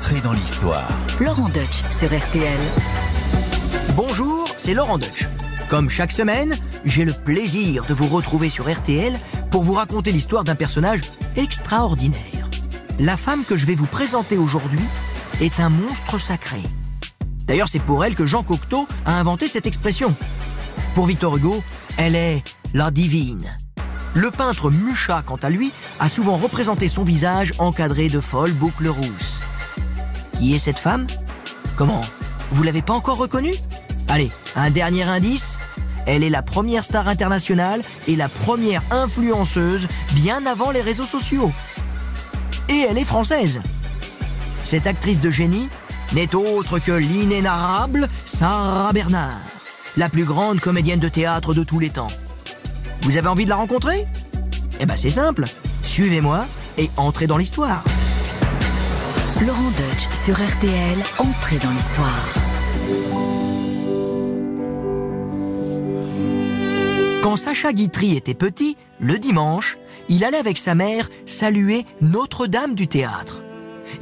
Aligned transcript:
Dans 0.00 0.32
l'histoire. 0.32 0.88
Laurent 1.20 1.48
Deutsch 1.50 1.84
sur 1.90 2.08
RTL. 2.08 2.58
Bonjour, 3.94 4.44
c'est 4.56 4.74
Laurent 4.74 4.98
Deutsch. 4.98 5.28
Comme 5.68 5.88
chaque 5.88 6.10
semaine, 6.10 6.58
j'ai 6.84 7.04
le 7.04 7.12
plaisir 7.12 7.84
de 7.86 7.94
vous 7.94 8.08
retrouver 8.08 8.50
sur 8.50 8.68
RTL 8.68 9.16
pour 9.52 9.62
vous 9.62 9.74
raconter 9.74 10.10
l'histoire 10.10 10.42
d'un 10.42 10.56
personnage 10.56 11.02
extraordinaire. 11.36 12.50
La 12.98 13.16
femme 13.16 13.44
que 13.44 13.56
je 13.56 13.66
vais 13.66 13.76
vous 13.76 13.86
présenter 13.86 14.36
aujourd'hui 14.36 14.80
est 15.40 15.60
un 15.60 15.68
monstre 15.68 16.18
sacré. 16.18 16.62
D'ailleurs, 17.46 17.68
c'est 17.68 17.78
pour 17.78 18.04
elle 18.04 18.16
que 18.16 18.26
Jean 18.26 18.42
Cocteau 18.42 18.88
a 19.06 19.20
inventé 19.20 19.46
cette 19.46 19.66
expression. 19.66 20.16
Pour 20.96 21.06
Victor 21.06 21.36
Hugo, 21.36 21.62
elle 21.98 22.16
est 22.16 22.42
la 22.74 22.90
divine. 22.90 23.56
Le 24.14 24.32
peintre 24.32 24.70
Mucha, 24.70 25.22
quant 25.24 25.36
à 25.36 25.50
lui, 25.50 25.72
a 26.00 26.08
souvent 26.08 26.36
représenté 26.36 26.88
son 26.88 27.04
visage 27.04 27.54
encadré 27.58 28.08
de 28.08 28.18
folles 28.18 28.52
boucles 28.52 28.88
rousses. 28.88 29.39
Qui 30.40 30.54
est 30.54 30.58
cette 30.58 30.78
femme? 30.78 31.06
Comment? 31.76 32.00
Vous 32.52 32.62
l'avez 32.62 32.80
pas 32.80 32.94
encore 32.94 33.18
reconnue? 33.18 33.52
Allez, 34.08 34.30
un 34.56 34.70
dernier 34.70 35.02
indice 35.02 35.58
elle 36.06 36.24
est 36.24 36.30
la 36.30 36.40
première 36.40 36.82
star 36.82 37.08
internationale 37.08 37.82
et 38.08 38.16
la 38.16 38.30
première 38.30 38.82
influenceuse 38.90 39.86
bien 40.14 40.46
avant 40.46 40.70
les 40.70 40.80
réseaux 40.80 41.04
sociaux. 41.04 41.52
Et 42.70 42.86
elle 42.88 42.96
est 42.96 43.04
française. 43.04 43.60
Cette 44.64 44.86
actrice 44.86 45.20
de 45.20 45.30
génie 45.30 45.68
n'est 46.14 46.34
autre 46.34 46.78
que 46.78 46.92
l'inénarrable 46.92 48.08
Sarah 48.24 48.94
Bernard, 48.94 49.42
la 49.98 50.08
plus 50.08 50.24
grande 50.24 50.58
comédienne 50.58 51.00
de 51.00 51.08
théâtre 51.08 51.52
de 51.52 51.64
tous 51.64 51.78
les 51.78 51.90
temps. 51.90 52.10
Vous 53.02 53.18
avez 53.18 53.28
envie 53.28 53.44
de 53.44 53.50
la 53.50 53.56
rencontrer? 53.56 54.06
Eh 54.80 54.86
ben 54.86 54.96
c'est 54.96 55.10
simple, 55.10 55.44
suivez-moi 55.82 56.46
et 56.78 56.90
entrez 56.96 57.26
dans 57.26 57.36
l'histoire. 57.36 57.84
Laurent 59.46 59.70
Deutsch 59.70 60.06
sur 60.14 60.34
RTL, 60.34 60.98
entrez 61.16 61.58
dans 61.58 61.70
l'histoire. 61.70 62.28
Quand 67.22 67.36
Sacha 67.36 67.72
Guitry 67.72 68.16
était 68.16 68.34
petit, 68.34 68.76
le 68.98 69.18
dimanche, 69.18 69.78
il 70.10 70.24
allait 70.24 70.36
avec 70.36 70.58
sa 70.58 70.74
mère 70.74 71.08
saluer 71.24 71.86
Notre-Dame 72.02 72.74
du 72.74 72.86
théâtre. 72.86 73.42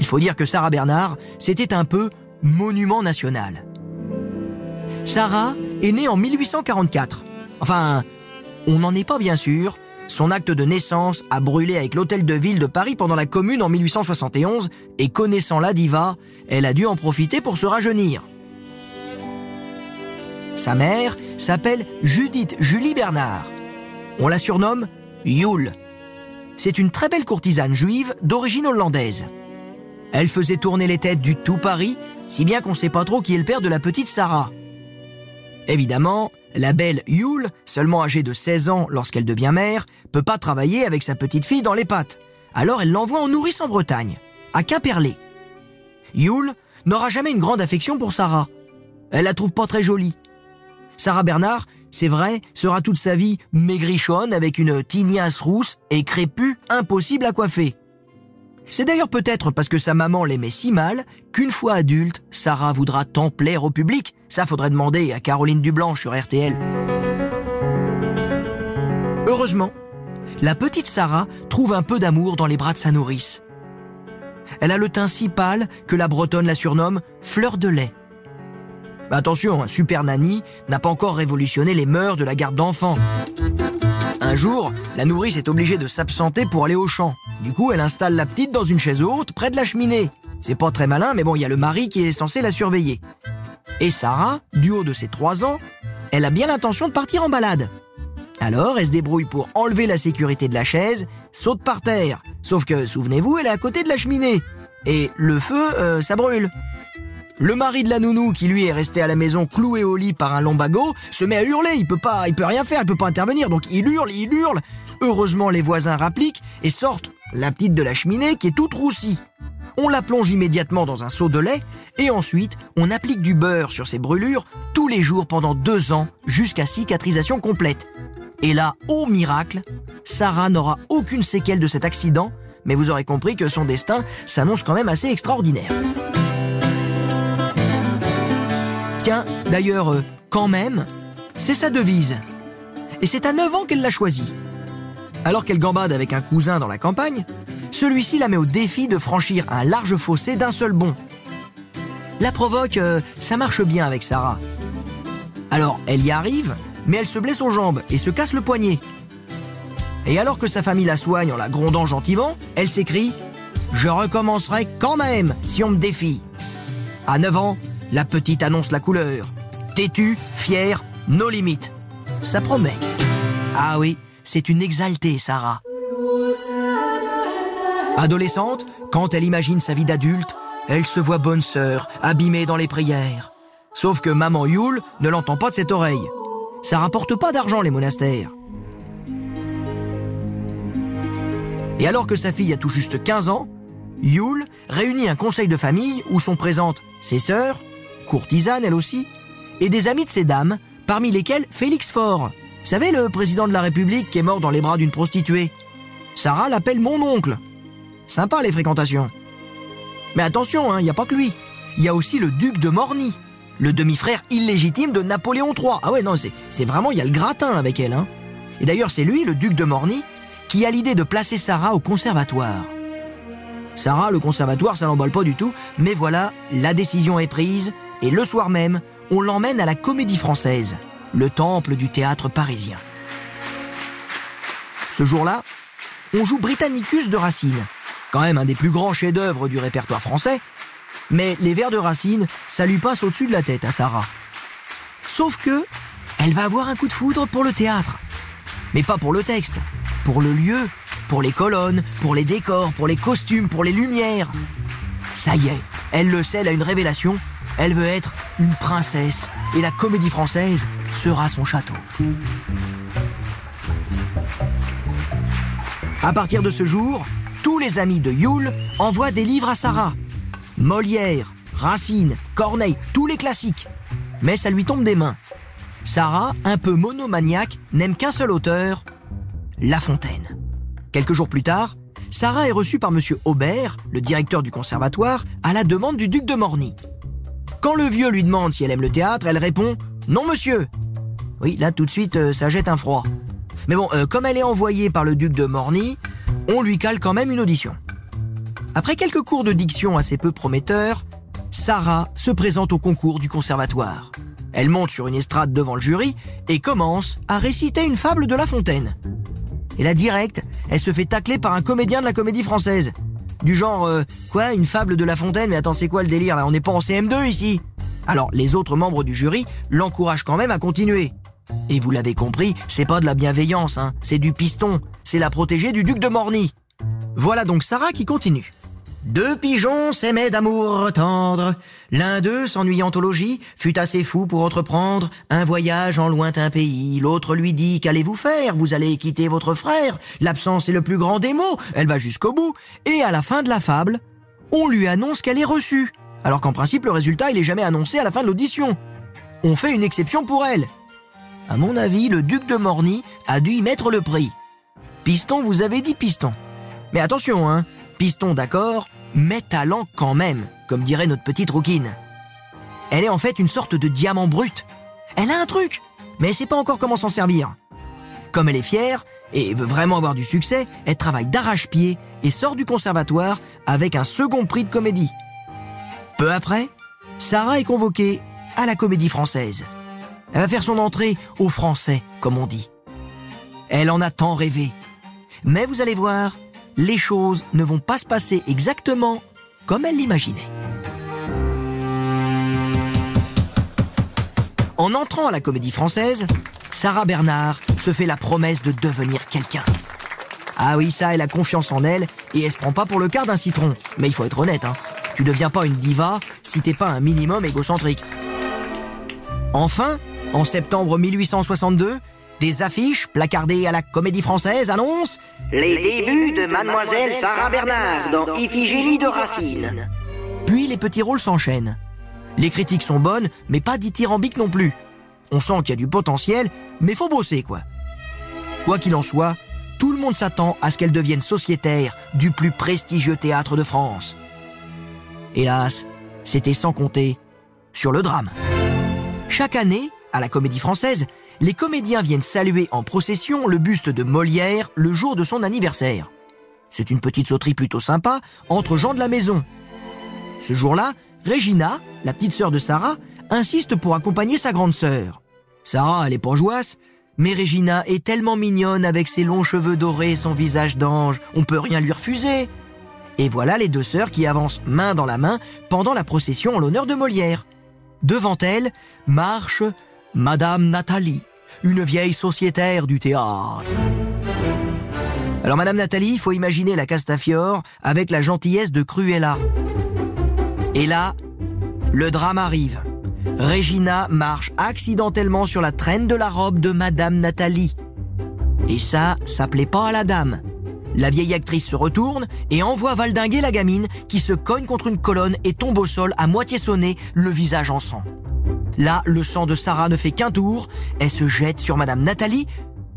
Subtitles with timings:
[0.00, 2.11] Il faut dire que Sarah Bernard, c'était un peu
[2.42, 3.64] monument national.
[5.05, 7.25] Sarah est née en 1844.
[7.61, 8.02] Enfin,
[8.67, 9.78] on n'en est pas bien sûr.
[10.09, 13.62] Son acte de naissance a brûlé avec l'hôtel de ville de Paris pendant la Commune
[13.62, 16.17] en 1871 et connaissant la diva,
[16.48, 18.23] elle a dû en profiter pour se rajeunir.
[20.55, 23.47] Sa mère s'appelle Judith Julie Bernard.
[24.19, 24.89] On la surnomme
[25.27, 25.73] Yule.
[26.56, 29.27] C'est une très belle courtisane juive d'origine hollandaise.
[30.12, 31.98] Elle faisait tourner les têtes du tout Paris,
[32.29, 34.51] si bien qu'on ne sait pas trop qui est le père de la petite Sarah.
[35.69, 40.85] Évidemment, la belle Yule, seulement âgée de 16 ans lorsqu'elle devient mère, peut pas travailler
[40.85, 42.19] avec sa petite fille dans les pattes.
[42.55, 44.19] Alors elle l'envoie en nourrice en Bretagne,
[44.53, 45.17] à Quimperlé.
[46.15, 46.53] Yule
[46.87, 48.49] n'aura jamais une grande affection pour Sarah.
[49.11, 50.17] Elle la trouve pas très jolie.
[50.97, 56.58] Sarah Bernard, c'est vrai, sera toute sa vie maigrichonne avec une tignasse rousse et crépue
[56.69, 57.77] impossible à coiffer.
[58.70, 63.05] C'est d'ailleurs peut-être parce que sa maman l'aimait si mal qu'une fois adulte, Sarah voudra
[63.05, 64.14] tant plaire au public.
[64.28, 66.56] Ça faudrait demander à Caroline Dublanche sur RTL.
[69.27, 69.72] Heureusement,
[70.42, 73.42] la petite Sarah trouve un peu d'amour dans les bras de sa nourrice.
[74.61, 77.92] Elle a le teint si pâle que la bretonne la surnomme fleur de lait.
[79.11, 82.96] Attention, un super nanny n'a pas encore révolutionné les mœurs de la garde d'enfants.
[84.20, 87.14] Un jour, la nourrice est obligée de s'absenter pour aller au champ.
[87.42, 90.10] Du coup, elle installe la petite dans une chaise haute près de la cheminée.
[90.40, 92.50] C'est pas très malin, mais bon, il y a le mari qui est censé la
[92.50, 93.00] surveiller.
[93.80, 95.58] Et Sarah, du haut de ses trois ans,
[96.11, 97.68] elle a bien l'intention de partir en balade.
[98.40, 102.22] Alors, elle se débrouille pour enlever la sécurité de la chaise, saute par terre.
[102.42, 104.40] Sauf que, souvenez-vous, elle est à côté de la cheminée.
[104.86, 106.50] Et le feu, euh, ça brûle.
[107.39, 110.12] Le mari de la nounou, qui lui est resté à la maison cloué au lit
[110.12, 111.74] par un lombago, se met à hurler.
[111.77, 113.48] Il peut pas, il peut rien faire, il peut pas intervenir.
[113.48, 114.58] Donc il hurle, il hurle.
[115.02, 119.20] Heureusement, les voisins rappliquent et sortent la petite de la cheminée qui est toute roussie.
[119.80, 121.61] On la plonge immédiatement dans un seau de lait
[121.98, 124.44] et ensuite on applique du beurre sur ses brûlures
[124.74, 127.86] tous les jours pendant deux ans jusqu'à cicatrisation complète.
[128.43, 129.61] Et là, au miracle,
[130.02, 132.32] Sarah n'aura aucune séquelle de cet accident,
[132.64, 135.70] mais vous aurez compris que son destin s'annonce quand même assez extraordinaire.
[138.99, 140.87] Tiens, d'ailleurs, euh, quand même,
[141.38, 142.16] c'est sa devise.
[143.00, 144.32] Et c'est à 9 ans qu'elle l'a choisie.
[145.25, 147.25] Alors qu'elle gambade avec un cousin dans la campagne,
[147.70, 150.94] celui-ci la met au défi de franchir un large fossé d'un seul bond.
[152.20, 154.38] La provoque, euh, ça marche bien avec Sarah.
[155.50, 156.56] Alors, elle y arrive,
[156.87, 158.78] mais elle se blesse aux jambes et se casse le poignet.
[160.06, 163.11] Et alors que sa famille la soigne en la grondant gentiment, elle s'écrie⁇
[163.73, 166.20] Je recommencerai quand même si on me défie!⁇
[167.06, 167.58] À 9 ans,
[167.93, 169.26] la petite annonce la couleur.
[169.75, 171.70] Têtue, fière, nos limites.
[172.23, 172.75] Ça promet.
[173.56, 175.62] Ah oui, c'est une exaltée, Sarah.
[177.99, 180.37] Adolescente, quand elle imagine sa vie d'adulte,
[180.69, 183.32] elle se voit bonne sœur, abîmée dans les prières.
[183.75, 186.06] Sauf que maman Yule ne l'entend pas de cette oreille.
[186.62, 188.31] Ça rapporte pas d'argent les monastères.
[191.81, 193.49] Et alors que sa fille a tout juste 15 ans,
[194.00, 197.58] Yule réunit un conseil de famille où sont présentes ses sœurs,
[198.08, 199.08] courtisanes elle aussi,
[199.58, 202.31] et des amis de ces dames, parmi lesquelles Félix Faure.
[202.61, 205.50] Vous savez, le président de la République qui est mort dans les bras d'une prostituée.
[206.14, 207.38] Sarah l'appelle mon oncle.
[208.08, 209.10] Sympa les fréquentations.
[210.16, 211.32] Mais attention, il hein, n'y a pas que lui.
[211.76, 213.16] Il y a aussi le duc de Morny,
[213.60, 215.78] le demi-frère illégitime de Napoléon III.
[215.82, 216.14] Ah ouais, non,
[216.50, 217.93] c'est vraiment, il y a le gratin avec elle.
[217.93, 218.08] Hein.
[218.60, 220.02] Et d'ailleurs, c'est lui, le duc de Morny,
[220.49, 222.64] qui a l'idée de placer Sarah au conservatoire.
[223.75, 227.72] Sarah, le conservatoire, ça l'emballe pas du tout, mais voilà, la décision est prise,
[228.02, 230.76] et le soir même, on l'emmène à la Comédie Française,
[231.14, 232.78] le temple du théâtre parisien.
[234.90, 235.43] Ce jour-là,
[236.19, 237.64] on joue Britannicus de Racine,
[238.12, 240.40] quand même un des plus grands chefs-d'œuvre du répertoire français,
[241.10, 244.05] mais les vers de Racine, ça lui passe au-dessus de la tête à Sarah.
[245.06, 245.64] Sauf que,
[246.19, 247.99] elle va avoir un coup de foudre pour le théâtre.
[248.75, 249.55] Mais pas pour le texte,
[250.05, 250.69] pour le lieu,
[251.08, 254.31] pour les colonnes, pour les décors, pour les costumes, pour les lumières.
[255.14, 255.60] Ça y est,
[255.93, 257.19] elle le sait, elle a une révélation.
[257.56, 261.75] Elle veut être une princesse et la comédie française sera son château.
[266.02, 267.05] À partir de ce jour,
[267.48, 269.94] tous les amis de Yule envoient des livres à Sarah.
[270.58, 273.66] Molière, Racine, Corneille, tous les classiques.
[274.20, 275.16] Mais ça lui tombe des mains.
[275.82, 278.84] Sarah, un peu monomaniaque, n'aime qu'un seul auteur,
[279.58, 280.36] La Fontaine.
[280.92, 281.78] Quelques jours plus tard,
[282.10, 283.00] Sarah est reçue par M.
[283.24, 286.76] Aubert, le directeur du conservatoire, à la demande du duc de Morny.
[287.62, 289.74] Quand le vieux lui demande si elle aime le théâtre, elle répond
[290.06, 290.66] Non, monsieur.
[291.40, 293.04] Oui, là tout de suite, euh, ça jette un froid.
[293.68, 295.96] Mais bon, euh, comme elle est envoyée par le duc de Morny,
[296.48, 297.75] on lui cale quand même une audition.
[298.75, 301.04] Après quelques cours de diction assez peu prometteurs,
[301.50, 304.12] Sarah se présente au concours du conservatoire.
[304.52, 306.14] Elle monte sur une estrade devant le jury
[306.48, 308.96] et commence à réciter une fable de La Fontaine.
[309.78, 312.92] Et là, direct, elle se fait tacler par un comédien de la comédie française.
[313.42, 316.34] Du genre, euh, quoi, une fable de La Fontaine Mais attends, c'est quoi le délire
[316.34, 317.60] là On n'est pas en CM2 ici?
[318.06, 321.12] Alors, les autres membres du jury l'encouragent quand même à continuer.
[321.69, 324.81] Et vous l'avez compris, c'est pas de la bienveillance, hein, c'est du piston.
[325.10, 326.52] C'est la protégée du duc de Morny.
[327.16, 328.52] Voilà donc Sarah qui continue.
[329.05, 331.55] Deux pigeons s'aimaient d'amour tendre.
[331.90, 337.00] L'un d'eux, s'ennuyant au logis, fut assez fou pour entreprendre un voyage en lointain pays.
[337.00, 338.55] L'autre lui dit Qu'allez-vous faire?
[338.55, 339.99] Vous allez quitter votre frère.
[340.20, 341.32] L'absence est le plus grand des.
[341.75, 342.52] Elle va jusqu'au bout.
[342.84, 344.00] Et à la fin de la fable,
[344.52, 345.90] on lui annonce qu'elle est reçue.
[346.22, 348.76] Alors qu'en principe, le résultat, il est jamais annoncé à la fin de l'audition.
[349.43, 350.66] On fait une exception pour elle.
[351.49, 354.31] À mon avis, le duc de Morny a dû y mettre le prix.
[355.08, 356.34] Piston, vous avez dit piston.
[356.93, 357.64] Mais attention, hein,
[357.96, 361.94] piston d'accord, mais talent quand même, comme dirait notre petite rouquine.
[362.90, 364.66] Elle est en fait une sorte de diamant brut.
[365.16, 365.81] Elle a un truc,
[366.19, 367.56] mais elle sait pas encore comment s'en servir.
[368.32, 372.55] Comme elle est fière et veut vraiment avoir du succès, elle travaille d'arrache-pied et sort
[372.55, 375.10] du conservatoire avec un second prix de comédie.
[376.19, 376.69] Peu après,
[377.16, 378.20] Sarah est convoquée
[378.56, 379.64] à la comédie française.
[380.34, 382.69] Elle va faire son entrée au français, comme on dit.
[383.70, 384.70] Elle en a tant rêvé.
[385.44, 386.37] Mais vous allez voir,
[386.76, 389.23] les choses ne vont pas se passer exactement
[389.67, 390.49] comme elle l'imaginait.
[394.76, 396.26] En entrant à la comédie française,
[396.70, 399.64] Sarah Bernard se fait la promesse de devenir quelqu'un.
[400.56, 403.08] Ah oui, ça, elle a confiance en elle et elle se prend pas pour le
[403.08, 403.75] quart d'un citron.
[403.99, 404.73] Mais il faut être honnête, hein.
[405.14, 408.05] Tu deviens pas une diva si t'es pas un minimum égocentrique.
[409.52, 409.99] Enfin,
[410.32, 411.99] en septembre 1862,
[412.40, 415.19] des affiches placardées à la Comédie Française annoncent
[415.52, 419.88] Les débuts de Mademoiselle Sarah Bernard dans Iphigénie de Racine.
[420.46, 421.76] Puis les petits rôles s'enchaînent.
[422.37, 424.73] Les critiques sont bonnes, mais pas dithyrambiques non plus.
[425.32, 426.50] On sent qu'il y a du potentiel,
[426.81, 427.61] mais faut bosser quoi.
[428.64, 429.37] Quoi qu'il en soit,
[429.79, 434.17] tout le monde s'attend à ce qu'elle devienne sociétaire du plus prestigieux théâtre de France.
[435.34, 435.87] Hélas,
[436.25, 437.19] c'était sans compter
[437.72, 438.31] sur le drame.
[439.29, 441.06] Chaque année, à la Comédie Française,
[441.40, 446.10] les comédiens viennent saluer en procession le buste de Molière le jour de son anniversaire.
[446.70, 449.44] C'est une petite sauterie plutôt sympa entre gens de la maison.
[450.40, 450.92] Ce jour-là,
[451.26, 452.96] Regina, la petite sœur de Sarah,
[453.30, 455.22] insiste pour accompagner sa grande sœur.
[455.64, 456.78] Sarah, elle est jouasse,
[457.16, 461.58] mais Regina est tellement mignonne avec ses longs cheveux dorés son visage d'ange, on peut
[461.58, 462.48] rien lui refuser.
[463.18, 466.60] Et voilà les deux sœurs qui avancent main dans la main pendant la procession en
[466.60, 467.46] l'honneur de Molière.
[468.04, 468.70] Devant elles
[469.08, 469.64] marche
[470.14, 471.22] Madame Nathalie,
[471.62, 473.70] une vieille sociétaire du théâtre.
[475.43, 479.38] Alors Madame Nathalie, il faut imaginer la Castafiore avec la gentillesse de Cruella.
[480.74, 481.15] Et là,
[481.93, 482.81] le drame arrive.
[483.38, 487.77] Regina marche accidentellement sur la traîne de la robe de Madame Nathalie.
[488.69, 490.43] Et ça, ça plaît pas à la dame.
[490.94, 494.98] La vieille actrice se retourne et envoie valdinguer la gamine qui se cogne contre une
[494.98, 498.03] colonne et tombe au sol à moitié sonné, le visage en sang.
[498.79, 500.69] Là, le sang de Sarah ne fait qu'un tour,
[501.01, 502.47] elle se jette sur Madame Nathalie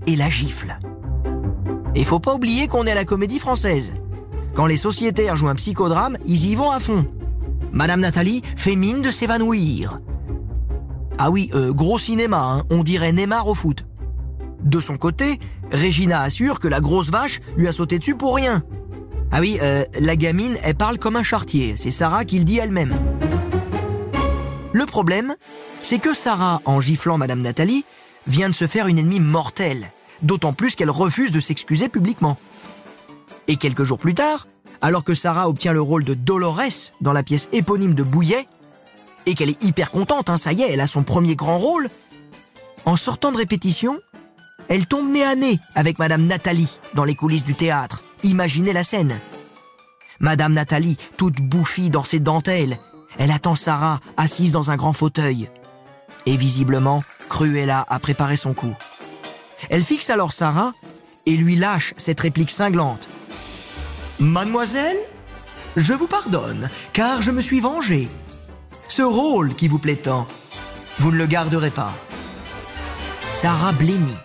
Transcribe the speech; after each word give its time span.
et 0.05 0.15
la 0.15 0.29
gifle. 0.29 0.77
Et 1.95 2.03
faut 2.03 2.19
pas 2.19 2.35
oublier 2.35 2.67
qu'on 2.67 2.85
est 2.85 2.91
à 2.91 2.95
la 2.95 3.03
comédie 3.03 3.39
française. 3.39 3.91
Quand 4.53 4.67
les 4.67 4.77
sociétaires 4.77 5.35
jouent 5.35 5.49
un 5.49 5.55
psychodrame, 5.55 6.17
ils 6.25 6.45
y 6.45 6.55
vont 6.55 6.69
à 6.71 6.79
fond. 6.79 7.05
Madame 7.71 8.01
Nathalie 8.01 8.43
fait 8.55 8.75
mine 8.75 9.01
de 9.01 9.09
s'évanouir. 9.09 9.99
Ah 11.17 11.31
oui, 11.31 11.49
euh, 11.53 11.73
gros 11.73 11.97
cinéma, 11.97 12.41
hein, 12.41 12.63
on 12.69 12.83
dirait 12.83 13.11
Neymar 13.11 13.47
au 13.47 13.55
foot. 13.55 13.85
De 14.63 14.79
son 14.79 14.97
côté, 14.97 15.39
Regina 15.71 16.21
assure 16.21 16.59
que 16.59 16.67
la 16.67 16.79
grosse 16.79 17.09
vache 17.09 17.39
lui 17.57 17.67
a 17.67 17.71
sauté 17.71 17.97
dessus 17.97 18.15
pour 18.15 18.35
rien. 18.35 18.63
Ah 19.31 19.39
oui, 19.39 19.57
euh, 19.61 19.83
la 19.99 20.15
gamine, 20.15 20.57
elle 20.63 20.75
parle 20.75 20.99
comme 20.99 21.15
un 21.15 21.23
chartier. 21.23 21.75
C'est 21.77 21.91
Sarah 21.91 22.25
qui 22.25 22.37
le 22.37 22.43
dit 22.43 22.59
elle-même. 22.59 22.93
Le 24.73 24.85
problème, 24.85 25.35
c'est 25.81 25.99
que 25.99 26.13
Sarah, 26.13 26.61
en 26.65 26.81
giflant 26.81 27.17
Madame 27.17 27.41
Nathalie, 27.41 27.85
vient 28.27 28.49
de 28.49 28.53
se 28.53 28.67
faire 28.67 28.87
une 28.87 28.99
ennemie 28.99 29.19
mortelle. 29.19 29.91
D'autant 30.21 30.53
plus 30.53 30.75
qu'elle 30.75 30.89
refuse 30.89 31.31
de 31.31 31.39
s'excuser 31.39 31.89
publiquement. 31.89 32.37
Et 33.47 33.55
quelques 33.55 33.83
jours 33.83 33.97
plus 33.97 34.13
tard, 34.13 34.47
alors 34.81 35.03
que 35.03 35.15
Sarah 35.15 35.49
obtient 35.49 35.73
le 35.73 35.81
rôle 35.81 36.03
de 36.03 36.13
Dolores 36.13 36.91
dans 37.01 37.13
la 37.13 37.23
pièce 37.23 37.49
éponyme 37.51 37.95
de 37.95 38.03
Bouillet, 38.03 38.47
et 39.25 39.35
qu'elle 39.35 39.49
est 39.49 39.63
hyper 39.63 39.91
contente, 39.91 40.29
hein, 40.29 40.37
ça 40.37 40.53
y 40.53 40.61
est, 40.61 40.71
elle 40.71 40.81
a 40.81 40.87
son 40.87 41.03
premier 41.03 41.35
grand 41.35 41.57
rôle, 41.57 41.89
en 42.85 42.97
sortant 42.97 43.31
de 43.31 43.37
répétition, 43.37 43.99
elle 44.67 44.87
tombe 44.87 45.11
nez 45.11 45.23
à 45.23 45.35
nez 45.35 45.59
avec 45.75 45.99
Madame 45.99 46.25
Nathalie 46.25 46.79
dans 46.93 47.03
les 47.03 47.15
coulisses 47.15 47.43
du 47.43 47.55
théâtre. 47.55 48.03
Imaginez 48.23 48.73
la 48.73 48.83
scène. 48.83 49.19
Madame 50.19 50.53
Nathalie, 50.53 50.97
toute 51.17 51.41
bouffie 51.41 51.89
dans 51.89 52.03
ses 52.03 52.19
dentelles, 52.19 52.77
elle 53.17 53.31
attend 53.31 53.55
Sarah 53.55 53.99
assise 54.17 54.51
dans 54.51 54.71
un 54.71 54.77
grand 54.77 54.93
fauteuil. 54.93 55.49
Et 56.25 56.37
visiblement, 56.37 57.03
Cruella 57.29 57.85
a 57.87 57.99
préparé 57.99 58.35
son 58.35 58.53
coup. 58.53 58.75
Elle 59.69 59.83
fixe 59.83 60.09
alors 60.09 60.33
Sarah 60.33 60.73
et 61.25 61.35
lui 61.35 61.55
lâche 61.55 61.93
cette 61.97 62.19
réplique 62.19 62.51
cinglante. 62.51 63.07
Mademoiselle, 64.19 64.97
je 65.75 65.93
vous 65.93 66.07
pardonne, 66.07 66.69
car 66.93 67.21
je 67.21 67.31
me 67.31 67.41
suis 67.41 67.59
vengé. 67.59 68.09
Ce 68.87 69.01
rôle 69.01 69.55
qui 69.55 69.67
vous 69.67 69.79
plaît 69.79 69.95
tant, 69.95 70.27
vous 70.99 71.11
ne 71.11 71.17
le 71.17 71.25
garderez 71.25 71.71
pas. 71.71 71.93
Sarah 73.33 73.71
blêmit. 73.71 74.17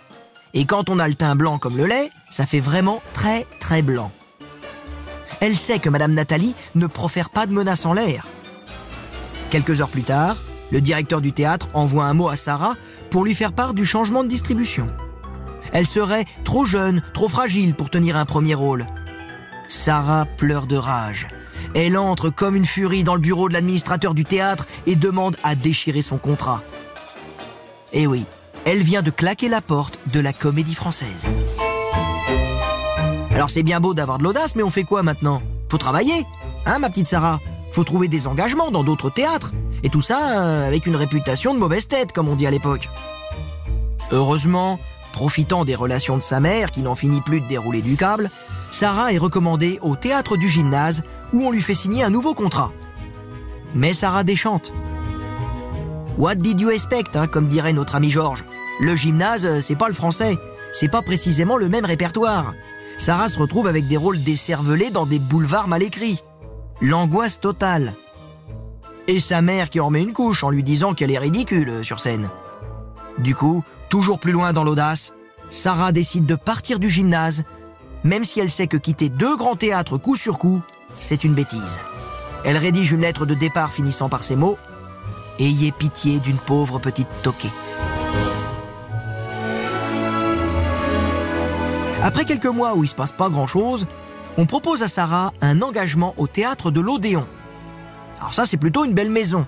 Et 0.54 0.64
quand 0.64 0.90
on 0.90 0.98
a 0.98 1.06
le 1.06 1.14
teint 1.14 1.36
blanc 1.36 1.58
comme 1.58 1.76
le 1.76 1.86
lait, 1.86 2.10
ça 2.30 2.46
fait 2.46 2.60
vraiment 2.60 3.02
très 3.12 3.46
très 3.60 3.82
blanc. 3.82 4.10
Elle 5.40 5.56
sait 5.56 5.78
que 5.78 5.88
Madame 5.90 6.14
Nathalie 6.14 6.54
ne 6.74 6.86
profère 6.86 7.30
pas 7.30 7.46
de 7.46 7.52
menaces 7.52 7.84
en 7.84 7.92
l'air. 7.92 8.26
Quelques 9.50 9.80
heures 9.80 9.88
plus 9.88 10.02
tard, 10.02 10.36
le 10.70 10.80
directeur 10.80 11.20
du 11.20 11.32
théâtre 11.32 11.68
envoie 11.74 12.06
un 12.06 12.14
mot 12.14 12.28
à 12.28 12.36
Sarah 12.36 12.74
pour 13.10 13.24
lui 13.24 13.34
faire 13.34 13.52
part 13.52 13.74
du 13.74 13.86
changement 13.86 14.24
de 14.24 14.28
distribution. 14.28 14.90
Elle 15.72 15.86
serait 15.86 16.24
trop 16.44 16.66
jeune, 16.66 17.02
trop 17.12 17.28
fragile 17.28 17.74
pour 17.74 17.90
tenir 17.90 18.16
un 18.16 18.24
premier 18.24 18.54
rôle. 18.54 18.86
Sarah 19.68 20.26
pleure 20.36 20.66
de 20.66 20.76
rage. 20.76 21.26
Elle 21.74 21.96
entre 21.98 22.30
comme 22.30 22.56
une 22.56 22.66
furie 22.66 23.04
dans 23.04 23.14
le 23.14 23.20
bureau 23.20 23.48
de 23.48 23.54
l'administrateur 23.54 24.14
du 24.14 24.24
théâtre 24.24 24.66
et 24.86 24.96
demande 24.96 25.36
à 25.42 25.54
déchirer 25.54 26.02
son 26.02 26.18
contrat. 26.18 26.62
Eh 27.92 28.06
oui, 28.06 28.24
elle 28.64 28.82
vient 28.82 29.02
de 29.02 29.10
claquer 29.10 29.48
la 29.48 29.60
porte 29.60 29.98
de 30.12 30.20
la 30.20 30.32
comédie 30.32 30.74
française. 30.74 31.26
Alors 33.32 33.50
c'est 33.50 33.62
bien 33.62 33.80
beau 33.80 33.94
d'avoir 33.94 34.18
de 34.18 34.24
l'audace, 34.24 34.56
mais 34.56 34.62
on 34.62 34.70
fait 34.70 34.84
quoi 34.84 35.02
maintenant? 35.02 35.42
Faut 35.68 35.78
travailler, 35.78 36.24
hein 36.64 36.78
ma 36.78 36.88
petite 36.88 37.08
Sarah? 37.08 37.40
Faut 37.72 37.84
trouver 37.84 38.08
des 38.08 38.26
engagements 38.26 38.70
dans 38.70 38.84
d'autres 38.84 39.10
théâtres. 39.10 39.52
Et 39.86 39.88
tout 39.88 40.02
ça 40.02 40.40
euh, 40.40 40.66
avec 40.66 40.86
une 40.86 40.96
réputation 40.96 41.54
de 41.54 41.60
mauvaise 41.60 41.86
tête, 41.86 42.10
comme 42.10 42.26
on 42.26 42.34
dit 42.34 42.44
à 42.44 42.50
l'époque. 42.50 42.88
Heureusement, 44.10 44.80
profitant 45.12 45.64
des 45.64 45.76
relations 45.76 46.16
de 46.16 46.22
sa 46.22 46.40
mère, 46.40 46.72
qui 46.72 46.80
n'en 46.80 46.96
finit 46.96 47.20
plus 47.20 47.40
de 47.40 47.46
dérouler 47.46 47.82
du 47.82 47.96
câble, 47.96 48.28
Sarah 48.72 49.12
est 49.12 49.18
recommandée 49.18 49.78
au 49.82 49.94
théâtre 49.94 50.36
du 50.36 50.48
gymnase, 50.48 51.04
où 51.32 51.46
on 51.46 51.52
lui 51.52 51.62
fait 51.62 51.74
signer 51.74 52.02
un 52.02 52.10
nouveau 52.10 52.34
contrat. 52.34 52.72
Mais 53.76 53.94
Sarah 53.94 54.24
déchante. 54.24 54.74
What 56.18 56.34
did 56.34 56.60
you 56.60 56.70
expect, 56.70 57.14
hein, 57.14 57.28
comme 57.28 57.46
dirait 57.46 57.72
notre 57.72 57.94
ami 57.94 58.10
Georges 58.10 58.44
le 58.80 58.96
gymnase, 58.96 59.46
euh, 59.46 59.60
c'est 59.60 59.76
pas 59.76 59.86
le 59.86 59.94
français. 59.94 60.36
C'est 60.72 60.90
pas 60.90 61.00
précisément 61.00 61.56
le 61.56 61.68
même 61.68 61.84
répertoire. 61.84 62.54
Sarah 62.98 63.28
se 63.28 63.38
retrouve 63.38 63.68
avec 63.68 63.86
des 63.86 63.96
rôles 63.96 64.20
décervelés 64.20 64.90
dans 64.90 65.06
des 65.06 65.20
boulevards 65.20 65.68
mal 65.68 65.84
écrits. 65.84 66.22
L'angoisse 66.82 67.40
totale. 67.40 67.94
Et 69.08 69.20
sa 69.20 69.40
mère 69.42 69.68
qui 69.68 69.80
en 69.80 69.90
met 69.90 70.02
une 70.02 70.12
couche 70.12 70.42
en 70.42 70.50
lui 70.50 70.62
disant 70.62 70.94
qu'elle 70.94 71.12
est 71.12 71.18
ridicule 71.18 71.68
euh, 71.68 71.82
sur 71.82 72.00
scène. 72.00 72.28
Du 73.18 73.34
coup, 73.34 73.62
toujours 73.88 74.18
plus 74.18 74.32
loin 74.32 74.52
dans 74.52 74.64
l'audace, 74.64 75.12
Sarah 75.48 75.92
décide 75.92 76.26
de 76.26 76.34
partir 76.34 76.78
du 76.78 76.90
gymnase, 76.90 77.44
même 78.04 78.24
si 78.24 78.40
elle 78.40 78.50
sait 78.50 78.66
que 78.66 78.76
quitter 78.76 79.08
deux 79.08 79.36
grands 79.36 79.56
théâtres 79.56 79.96
coup 79.96 80.16
sur 80.16 80.38
coup, 80.38 80.60
c'est 80.98 81.24
une 81.24 81.34
bêtise. 81.34 81.78
Elle 82.44 82.56
rédige 82.56 82.92
une 82.92 83.00
lettre 83.00 83.26
de 83.26 83.34
départ 83.34 83.72
finissant 83.72 84.08
par 84.08 84.24
ces 84.24 84.36
mots 84.36 84.58
Ayez 85.38 85.70
pitié 85.70 86.18
d'une 86.18 86.38
pauvre 86.38 86.78
petite 86.78 87.08
toquée. 87.22 87.50
Après 92.02 92.24
quelques 92.24 92.46
mois 92.46 92.74
où 92.74 92.84
il 92.84 92.88
se 92.88 92.94
passe 92.94 93.12
pas 93.12 93.28
grand-chose, 93.28 93.86
on 94.38 94.46
propose 94.46 94.82
à 94.82 94.88
Sarah 94.88 95.32
un 95.42 95.60
engagement 95.60 96.14
au 96.16 96.26
théâtre 96.26 96.70
de 96.70 96.80
l'Odéon. 96.80 97.26
Alors 98.18 98.34
ça, 98.34 98.46
c'est 98.46 98.56
plutôt 98.56 98.84
une 98.84 98.94
belle 98.94 99.10
maison. 99.10 99.46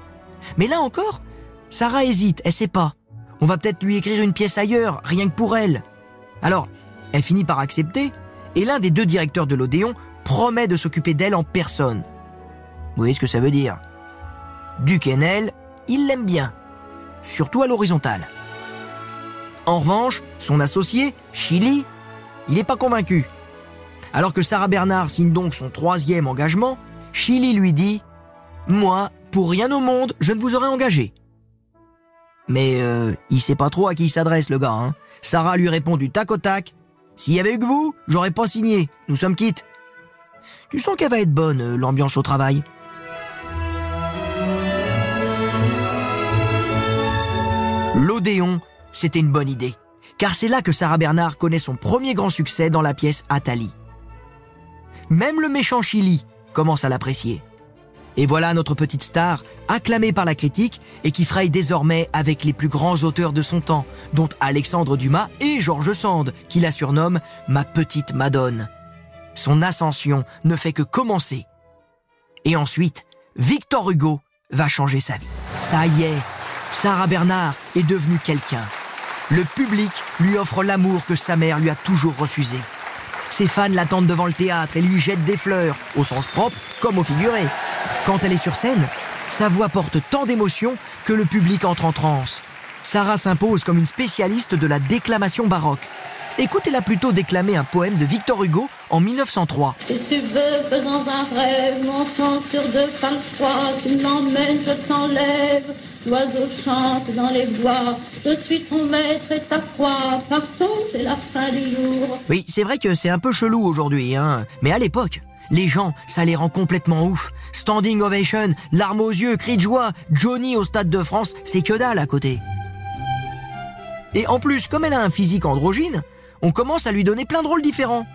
Mais 0.56 0.66
là 0.66 0.80
encore, 0.80 1.22
Sarah 1.70 2.04
hésite, 2.04 2.40
elle 2.44 2.52
sait 2.52 2.68
pas. 2.68 2.94
On 3.40 3.46
va 3.46 3.56
peut-être 3.56 3.82
lui 3.82 3.96
écrire 3.96 4.22
une 4.22 4.32
pièce 4.32 4.58
ailleurs, 4.58 5.00
rien 5.04 5.28
que 5.28 5.34
pour 5.34 5.56
elle. 5.56 5.82
Alors, 6.42 6.68
elle 7.12 7.22
finit 7.22 7.44
par 7.44 7.58
accepter, 7.58 8.12
et 8.54 8.64
l'un 8.64 8.80
des 8.80 8.90
deux 8.90 9.06
directeurs 9.06 9.46
de 9.46 9.54
l'Odéon 9.54 9.94
promet 10.24 10.68
de 10.68 10.76
s'occuper 10.76 11.14
d'elle 11.14 11.34
en 11.34 11.42
personne. 11.42 11.98
Vous 11.98 13.02
voyez 13.02 13.14
ce 13.14 13.20
que 13.20 13.26
ça 13.26 13.40
veut 13.40 13.50
dire? 13.50 13.78
Duquesnel, 14.80 15.52
il 15.88 16.06
l'aime 16.06 16.26
bien, 16.26 16.52
surtout 17.22 17.62
à 17.62 17.66
l'horizontale. 17.66 18.28
En 19.66 19.78
revanche, 19.80 20.22
son 20.38 20.60
associé, 20.60 21.14
Chili, 21.32 21.84
il 22.48 22.54
n'est 22.54 22.64
pas 22.64 22.76
convaincu. 22.76 23.28
Alors 24.12 24.32
que 24.32 24.42
Sarah 24.42 24.68
Bernard 24.68 25.10
signe 25.10 25.32
donc 25.32 25.54
son 25.54 25.70
troisième 25.70 26.26
engagement, 26.26 26.78
Chili 27.12 27.52
lui 27.52 27.72
dit⁇ 27.72 27.96
Moi, 28.68 29.10
pour 29.30 29.50
rien 29.50 29.70
au 29.72 29.80
monde, 29.80 30.14
je 30.20 30.32
ne 30.32 30.40
vous 30.40 30.54
aurais 30.54 30.68
engagé.⁇ 30.68 31.12
Mais 32.48 32.80
euh, 32.80 33.14
il 33.30 33.40
sait 33.40 33.54
pas 33.54 33.70
trop 33.70 33.88
à 33.88 33.94
qui 33.94 34.04
il 34.04 34.10
s'adresse 34.10 34.50
le 34.50 34.58
gars. 34.58 34.72
Hein. 34.72 34.94
Sarah 35.22 35.56
lui 35.56 35.68
répond 35.68 35.96
du 35.96 36.10
tac 36.10 36.30
au 36.30 36.36
tac⁇ 36.36 36.68
S'il 37.16 37.34
y 37.34 37.40
avait 37.40 37.54
eu 37.54 37.58
que 37.58 37.64
vous, 37.64 37.94
j'aurais 38.06 38.30
pas 38.30 38.46
signé, 38.46 38.88
nous 39.08 39.16
sommes 39.16 39.36
quittes. 39.36 39.64
Tu 40.70 40.78
sens 40.78 40.96
qu'elle 40.96 41.10
va 41.10 41.20
être 41.20 41.32
bonne, 41.32 41.60
euh, 41.60 41.76
l'ambiance 41.76 42.16
au 42.16 42.22
travail. 42.22 42.62
L'Odéon, 47.96 48.60
c'était 48.92 49.18
une 49.18 49.32
bonne 49.32 49.48
idée 49.48 49.74
car 50.18 50.34
c'est 50.34 50.48
là 50.48 50.60
que 50.60 50.72
Sarah 50.72 50.98
Bernard 50.98 51.38
connaît 51.38 51.60
son 51.60 51.76
premier 51.76 52.12
grand 52.12 52.28
succès 52.28 52.68
dans 52.68 52.82
la 52.82 52.92
pièce 52.92 53.24
Atali. 53.28 53.70
Même 55.08 55.40
le 55.40 55.48
méchant 55.48 55.80
Chili 55.80 56.26
commence 56.52 56.84
à 56.84 56.88
l'apprécier. 56.88 57.40
Et 58.16 58.26
voilà 58.26 58.54
notre 58.54 58.74
petite 58.74 59.02
star, 59.02 59.44
acclamée 59.68 60.12
par 60.12 60.24
la 60.24 60.34
critique 60.34 60.80
et 61.04 61.12
qui 61.12 61.24
fraye 61.24 61.50
désormais 61.50 62.08
avec 62.12 62.44
les 62.44 62.52
plus 62.52 62.68
grands 62.68 63.04
auteurs 63.04 63.32
de 63.32 63.42
son 63.42 63.60
temps, 63.60 63.86
dont 64.12 64.28
Alexandre 64.40 64.96
Dumas 64.96 65.28
et 65.40 65.60
Georges 65.60 65.92
Sand, 65.92 66.32
qui 66.48 66.60
la 66.60 66.70
surnomme 66.70 67.20
ma 67.46 67.64
petite 67.64 68.14
Madone. 68.14 68.68
Son 69.34 69.62
ascension 69.62 70.24
ne 70.44 70.56
fait 70.56 70.72
que 70.72 70.82
commencer. 70.82 71.46
Et 72.44 72.56
ensuite, 72.56 73.04
Victor 73.36 73.90
Hugo 73.90 74.20
va 74.50 74.66
changer 74.66 75.00
sa 75.00 75.16
vie. 75.16 75.26
Ça 75.58 75.86
y 75.86 76.02
est, 76.04 76.18
Sarah 76.72 77.06
Bernard 77.06 77.54
est 77.76 77.86
devenue 77.86 78.18
quelqu'un. 78.24 78.64
Le 79.30 79.44
public 79.44 79.90
lui 80.20 80.38
offre 80.38 80.64
l'amour 80.64 81.04
que 81.04 81.14
sa 81.14 81.36
mère 81.36 81.58
lui 81.58 81.70
a 81.70 81.74
toujours 81.74 82.16
refusé. 82.16 82.56
Ses 83.30 83.46
fans 83.46 83.68
l'attendent 83.68 84.06
devant 84.06 84.26
le 84.26 84.32
théâtre 84.32 84.76
et 84.76 84.80
lui 84.80 85.00
jettent 85.00 85.24
des 85.24 85.36
fleurs, 85.36 85.76
au 85.96 86.04
sens 86.04 86.26
propre 86.26 86.56
comme 86.80 86.98
au 86.98 87.04
figuré. 87.04 87.42
Quand 88.08 88.24
elle 88.24 88.32
est 88.32 88.38
sur 88.38 88.56
scène, 88.56 88.88
sa 89.28 89.50
voix 89.50 89.68
porte 89.68 89.98
tant 90.10 90.24
d'émotion 90.24 90.76
que 91.04 91.12
le 91.12 91.26
public 91.26 91.66
entre 91.66 91.84
en 91.84 91.92
transe. 91.92 92.40
Sarah 92.82 93.18
s'impose 93.18 93.64
comme 93.64 93.76
une 93.76 93.84
spécialiste 93.84 94.54
de 94.54 94.66
la 94.66 94.78
déclamation 94.78 95.46
baroque. 95.46 95.86
Écoutez-la 96.38 96.80
plutôt 96.80 97.12
déclamer 97.12 97.56
un 97.58 97.64
poème 97.64 97.96
de 97.96 98.06
Victor 98.06 98.42
Hugo 98.42 98.70
en 98.88 99.00
1903. 99.00 99.76
Si 99.86 99.98
tu 100.08 100.20
veux, 100.20 100.62
faisant 100.70 101.04
un 101.06 101.38
rêve, 101.38 101.84
mon 101.84 102.06
sang 102.06 102.40
sur 102.50 102.62
deux 102.70 102.86
femmes 102.86 103.20
froides, 103.34 103.76
tu 103.82 103.96
m'emmènes, 103.96 104.60
je 104.66 104.88
t'enlève. 104.88 105.64
L'oiseau 106.06 106.48
chante 106.64 107.14
dans 107.14 107.28
les 107.28 107.44
bois, 107.60 107.98
je 108.24 108.40
suis 108.42 108.62
ton 108.62 108.84
maître 108.84 109.30
et 109.32 109.40
ta 109.40 109.58
proie, 109.58 110.22
partons, 110.30 110.78
c'est 110.92 111.02
la 111.02 111.16
fin 111.16 111.50
du 111.50 111.76
jour. 111.76 112.18
Oui, 112.30 112.46
c'est 112.48 112.62
vrai 112.62 112.78
que 112.78 112.94
c'est 112.94 113.10
un 113.10 113.18
peu 113.18 113.32
chelou 113.32 113.62
aujourd'hui, 113.66 114.16
hein. 114.16 114.46
Mais 114.62 114.72
à 114.72 114.78
l'époque, 114.78 115.20
les 115.50 115.68
gens, 115.68 115.94
ça 116.06 116.24
les 116.24 116.36
rend 116.36 116.48
complètement 116.48 117.04
ouf. 117.04 117.32
Standing 117.52 118.00
ovation, 118.02 118.54
larmes 118.72 119.00
aux 119.00 119.10
yeux, 119.10 119.36
cris 119.36 119.56
de 119.56 119.62
joie, 119.62 119.92
Johnny 120.10 120.56
au 120.56 120.64
Stade 120.64 120.90
de 120.90 121.02
France, 121.02 121.34
c'est 121.44 121.62
que 121.62 121.72
dalle 121.72 121.98
à 121.98 122.06
côté. 122.06 122.40
Et 124.14 124.26
en 124.26 124.40
plus, 124.40 124.68
comme 124.68 124.84
elle 124.84 124.94
a 124.94 125.02
un 125.02 125.10
physique 125.10 125.44
androgyne, 125.44 126.02
on 126.42 126.50
commence 126.50 126.86
à 126.86 126.92
lui 126.92 127.04
donner 127.04 127.24
plein 127.24 127.42
de 127.42 127.48
rôles 127.48 127.62
différents. 127.62 128.06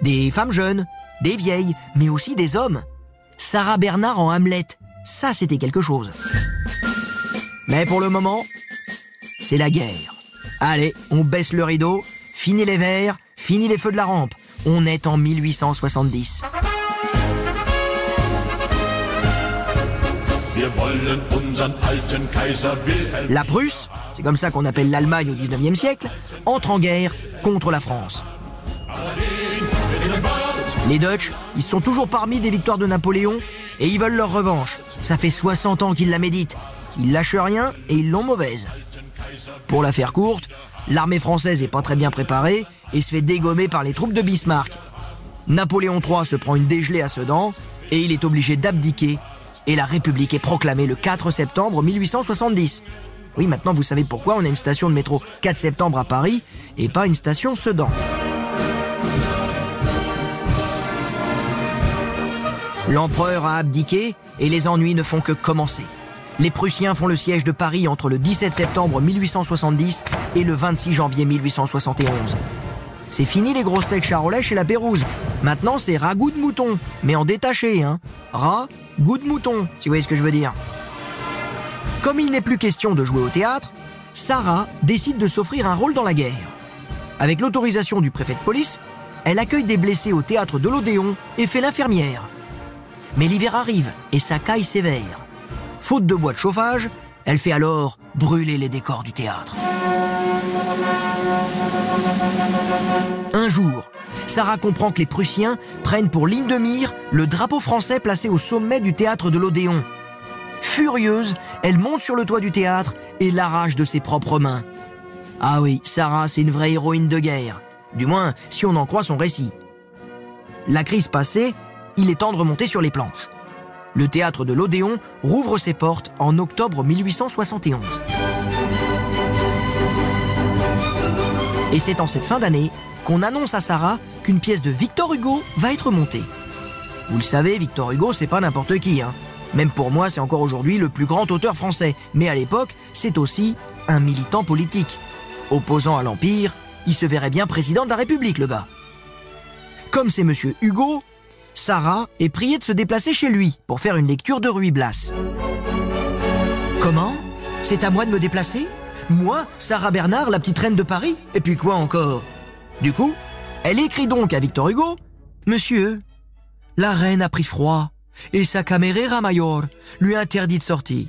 Des 0.00 0.30
femmes 0.30 0.52
jeunes, 0.52 0.86
des 1.22 1.36
vieilles, 1.36 1.74
mais 1.96 2.08
aussi 2.08 2.34
des 2.34 2.56
hommes. 2.56 2.82
Sarah 3.38 3.76
Bernard 3.76 4.20
en 4.20 4.32
Hamlet, 4.32 4.66
ça 5.04 5.34
c'était 5.34 5.58
quelque 5.58 5.80
chose. 5.80 6.10
Mais 7.68 7.86
pour 7.86 8.00
le 8.00 8.08
moment, 8.08 8.44
c'est 9.40 9.56
la 9.56 9.70
guerre. 9.70 10.14
Allez, 10.60 10.94
on 11.10 11.24
baisse 11.24 11.52
le 11.52 11.64
rideau, 11.64 12.04
fini 12.34 12.64
les 12.64 12.76
verres, 12.76 13.18
fini 13.36 13.68
les 13.68 13.78
feux 13.78 13.92
de 13.92 13.96
la 13.96 14.04
rampe. 14.04 14.34
On 14.64 14.86
est 14.86 15.06
en 15.06 15.16
1870. 15.16 16.42
La 23.28 23.44
Prusse, 23.44 23.88
c'est 24.14 24.22
comme 24.22 24.36
ça 24.36 24.50
qu'on 24.50 24.64
appelle 24.64 24.90
l'Allemagne 24.90 25.30
au 25.30 25.34
19e 25.34 25.74
siècle, 25.74 26.08
entre 26.46 26.70
en 26.70 26.78
guerre 26.78 27.14
contre 27.42 27.72
la 27.72 27.80
France. 27.80 28.22
Les 30.88 30.98
Dutch, 30.98 31.32
ils 31.56 31.62
sont 31.62 31.80
toujours 31.80 32.06
parmi 32.06 32.38
des 32.38 32.50
victoires 32.50 32.78
de 32.78 32.86
Napoléon 32.86 33.40
et 33.80 33.86
ils 33.86 33.98
veulent 33.98 34.14
leur 34.14 34.30
revanche. 34.30 34.78
Ça 35.00 35.16
fait 35.16 35.30
60 35.30 35.82
ans 35.82 35.94
qu'ils 35.94 36.10
la 36.10 36.18
méditent. 36.20 36.56
Ils 37.00 37.12
lâchent 37.12 37.34
rien 37.34 37.72
et 37.88 37.94
ils 37.94 38.10
l'ont 38.10 38.22
mauvaise. 38.22 38.68
Pour 39.66 39.82
la 39.82 39.92
faire 39.92 40.12
courte, 40.12 40.48
l'armée 40.88 41.18
française 41.18 41.62
est 41.62 41.68
pas 41.68 41.82
très 41.82 41.96
bien 41.96 42.10
préparée 42.10 42.66
et 42.92 43.00
se 43.00 43.10
fait 43.10 43.22
dégommer 43.22 43.68
par 43.68 43.82
les 43.82 43.92
troupes 43.92 44.12
de 44.12 44.22
Bismarck. 44.22 44.72
Napoléon 45.48 46.00
III 46.00 46.24
se 46.24 46.36
prend 46.36 46.56
une 46.56 46.66
dégelée 46.66 47.02
à 47.02 47.08
Sedan 47.08 47.52
et 47.90 48.00
il 48.00 48.12
est 48.12 48.24
obligé 48.24 48.56
d'abdiquer 48.56 49.18
et 49.66 49.76
la 49.76 49.84
République 49.84 50.34
est 50.34 50.38
proclamée 50.38 50.86
le 50.86 50.94
4 50.94 51.30
septembre 51.30 51.82
1870. 51.82 52.82
Oui, 53.38 53.46
maintenant 53.46 53.72
vous 53.72 53.82
savez 53.82 54.04
pourquoi 54.04 54.36
on 54.36 54.44
a 54.44 54.48
une 54.48 54.56
station 54.56 54.88
de 54.88 54.94
métro 54.94 55.22
4 55.40 55.56
septembre 55.56 55.98
à 55.98 56.04
Paris 56.04 56.42
et 56.76 56.88
pas 56.88 57.06
une 57.06 57.14
station 57.14 57.56
Sedan. 57.56 57.88
L'empereur 62.88 63.46
a 63.46 63.56
abdiqué 63.56 64.14
et 64.38 64.48
les 64.48 64.66
ennuis 64.66 64.94
ne 64.94 65.02
font 65.02 65.20
que 65.20 65.32
commencer. 65.32 65.84
Les 66.38 66.50
Prussiens 66.50 66.94
font 66.94 67.06
le 67.06 67.16
siège 67.16 67.44
de 67.44 67.52
Paris 67.52 67.86
entre 67.88 68.08
le 68.08 68.18
17 68.18 68.54
septembre 68.54 69.00
1870 69.00 70.04
et 70.34 70.44
le 70.44 70.54
26 70.54 70.94
janvier 70.94 71.24
1871. 71.24 72.36
C'est 73.08 73.26
fini 73.26 73.52
les 73.52 73.62
gros 73.62 73.82
steaks 73.82 74.04
charolais 74.04 74.42
chez 74.42 74.54
la 74.54 74.64
Pérouse. 74.64 75.04
Maintenant, 75.42 75.76
c'est 75.78 75.98
ragoût 75.98 76.30
de 76.30 76.38
mouton, 76.38 76.78
mais 77.02 77.14
en 77.14 77.24
détaché, 77.24 77.82
hein. 77.82 77.98
Rat, 78.32 78.68
goût 79.00 79.18
de 79.18 79.28
mouton, 79.28 79.68
si 79.78 79.88
vous 79.88 79.92
voyez 79.92 80.02
ce 80.02 80.08
que 80.08 80.16
je 80.16 80.22
veux 80.22 80.30
dire. 80.30 80.54
Comme 82.00 82.18
il 82.18 82.30
n'est 82.30 82.40
plus 82.40 82.58
question 82.58 82.94
de 82.94 83.04
jouer 83.04 83.20
au 83.20 83.28
théâtre, 83.28 83.72
Sarah 84.14 84.66
décide 84.82 85.18
de 85.18 85.28
s'offrir 85.28 85.66
un 85.66 85.74
rôle 85.74 85.94
dans 85.94 86.02
la 86.02 86.14
guerre. 86.14 86.32
Avec 87.20 87.40
l'autorisation 87.40 88.00
du 88.00 88.10
préfet 88.10 88.34
de 88.34 88.38
police, 88.38 88.80
elle 89.24 89.38
accueille 89.38 89.64
des 89.64 89.76
blessés 89.76 90.12
au 90.12 90.22
théâtre 90.22 90.58
de 90.58 90.68
l'Odéon 90.68 91.14
et 91.38 91.46
fait 91.46 91.60
l'infirmière. 91.60 92.26
Mais 93.16 93.28
l'hiver 93.28 93.54
arrive 93.54 93.92
et 94.10 94.18
sa 94.18 94.38
caille 94.38 94.64
sévère. 94.64 95.21
Faute 95.82 96.06
de 96.06 96.14
bois 96.14 96.32
de 96.32 96.38
chauffage, 96.38 96.88
elle 97.24 97.38
fait 97.38 97.50
alors 97.50 97.98
brûler 98.14 98.56
les 98.56 98.68
décors 98.68 99.02
du 99.02 99.12
théâtre. 99.12 99.56
Un 103.32 103.48
jour, 103.48 103.90
Sarah 104.28 104.58
comprend 104.58 104.92
que 104.92 105.00
les 105.00 105.06
Prussiens 105.06 105.58
prennent 105.82 106.08
pour 106.08 106.28
ligne 106.28 106.46
de 106.46 106.56
mire 106.56 106.94
le 107.10 107.26
drapeau 107.26 107.58
français 107.58 107.98
placé 107.98 108.28
au 108.28 108.38
sommet 108.38 108.80
du 108.80 108.94
théâtre 108.94 109.30
de 109.30 109.38
l'Odéon. 109.38 109.82
Furieuse, 110.60 111.34
elle 111.64 111.80
monte 111.80 112.00
sur 112.00 112.14
le 112.14 112.24
toit 112.24 112.40
du 112.40 112.52
théâtre 112.52 112.94
et 113.18 113.32
l'arrache 113.32 113.74
de 113.74 113.84
ses 113.84 113.98
propres 113.98 114.38
mains. 114.38 114.62
Ah 115.40 115.60
oui, 115.60 115.80
Sarah, 115.82 116.28
c'est 116.28 116.42
une 116.42 116.52
vraie 116.52 116.72
héroïne 116.72 117.08
de 117.08 117.18
guerre. 117.18 117.60
Du 117.94 118.06
moins, 118.06 118.34
si 118.50 118.64
on 118.66 118.76
en 118.76 118.86
croit 118.86 119.02
son 119.02 119.16
récit. 119.16 119.50
La 120.68 120.84
crise 120.84 121.08
passée, 121.08 121.54
il 121.96 122.08
est 122.08 122.20
temps 122.20 122.32
de 122.32 122.38
remonter 122.38 122.66
sur 122.66 122.80
les 122.80 122.92
planches. 122.92 123.28
Le 123.94 124.08
théâtre 124.08 124.44
de 124.44 124.52
l'Odéon 124.52 124.98
rouvre 125.22 125.58
ses 125.58 125.74
portes 125.74 126.10
en 126.18 126.38
octobre 126.38 126.84
1871. 126.84 127.80
Et 131.72 131.78
c'est 131.78 132.00
en 132.00 132.06
cette 132.06 132.24
fin 132.24 132.38
d'année 132.38 132.70
qu'on 133.04 133.22
annonce 133.22 133.54
à 133.54 133.60
Sarah 133.60 133.98
qu'une 134.22 134.40
pièce 134.40 134.62
de 134.62 134.70
Victor 134.70 135.12
Hugo 135.14 135.42
va 135.56 135.72
être 135.72 135.90
montée. 135.90 136.22
Vous 137.10 137.16
le 137.16 137.22
savez, 137.22 137.58
Victor 137.58 137.92
Hugo, 137.92 138.12
c'est 138.12 138.26
pas 138.26 138.40
n'importe 138.40 138.78
qui. 138.78 139.02
Hein. 139.02 139.12
Même 139.54 139.70
pour 139.70 139.90
moi, 139.90 140.08
c'est 140.08 140.20
encore 140.20 140.40
aujourd'hui 140.40 140.78
le 140.78 140.88
plus 140.88 141.06
grand 141.06 141.30
auteur 141.30 141.54
français. 141.54 141.94
Mais 142.14 142.28
à 142.28 142.34
l'époque, 142.34 142.74
c'est 142.92 143.18
aussi 143.18 143.54
un 143.88 144.00
militant 144.00 144.44
politique. 144.44 144.98
Opposant 145.50 145.96
à 145.96 146.02
l'Empire, 146.02 146.54
il 146.86 146.94
se 146.94 147.06
verrait 147.06 147.30
bien 147.30 147.46
président 147.46 147.84
de 147.84 147.90
la 147.90 147.96
République, 147.96 148.38
le 148.38 148.46
gars. 148.46 148.66
Comme 149.90 150.08
c'est 150.08 150.24
monsieur 150.24 150.54
Hugo, 150.62 151.02
Sarah 151.54 152.08
est 152.18 152.28
priée 152.28 152.58
de 152.58 152.64
se 152.64 152.72
déplacer 152.72 153.12
chez 153.12 153.28
lui 153.28 153.58
pour 153.66 153.80
faire 153.80 153.96
une 153.96 154.06
lecture 154.06 154.40
de 154.40 154.48
Ruy 154.48 154.70
Blas. 154.70 155.12
Comment? 156.80 157.14
C'est 157.62 157.84
à 157.84 157.90
moi 157.90 158.04
de 158.06 158.10
me 158.10 158.18
déplacer? 158.18 158.66
Moi, 159.10 159.46
Sarah 159.58 159.90
Bernard, 159.90 160.30
la 160.30 160.40
petite 160.40 160.58
reine 160.58 160.76
de 160.76 160.82
Paris? 160.82 161.16
Et 161.34 161.40
puis 161.40 161.56
quoi 161.56 161.74
encore? 161.74 162.22
Du 162.80 162.92
coup, 162.92 163.14
elle 163.64 163.78
écrit 163.78 164.06
donc 164.06 164.32
à 164.32 164.40
Victor 164.40 164.68
Hugo 164.68 164.96
Monsieur, 165.46 165.98
la 166.76 166.92
reine 166.92 167.22
a 167.22 167.28
pris 167.28 167.44
froid 167.44 167.90
et 168.32 168.44
sa 168.44 168.62
caméra 168.62 169.20
mayor 169.20 169.62
lui 170.00 170.16
interdit 170.16 170.58
de 170.58 170.62
sortir. 170.62 171.06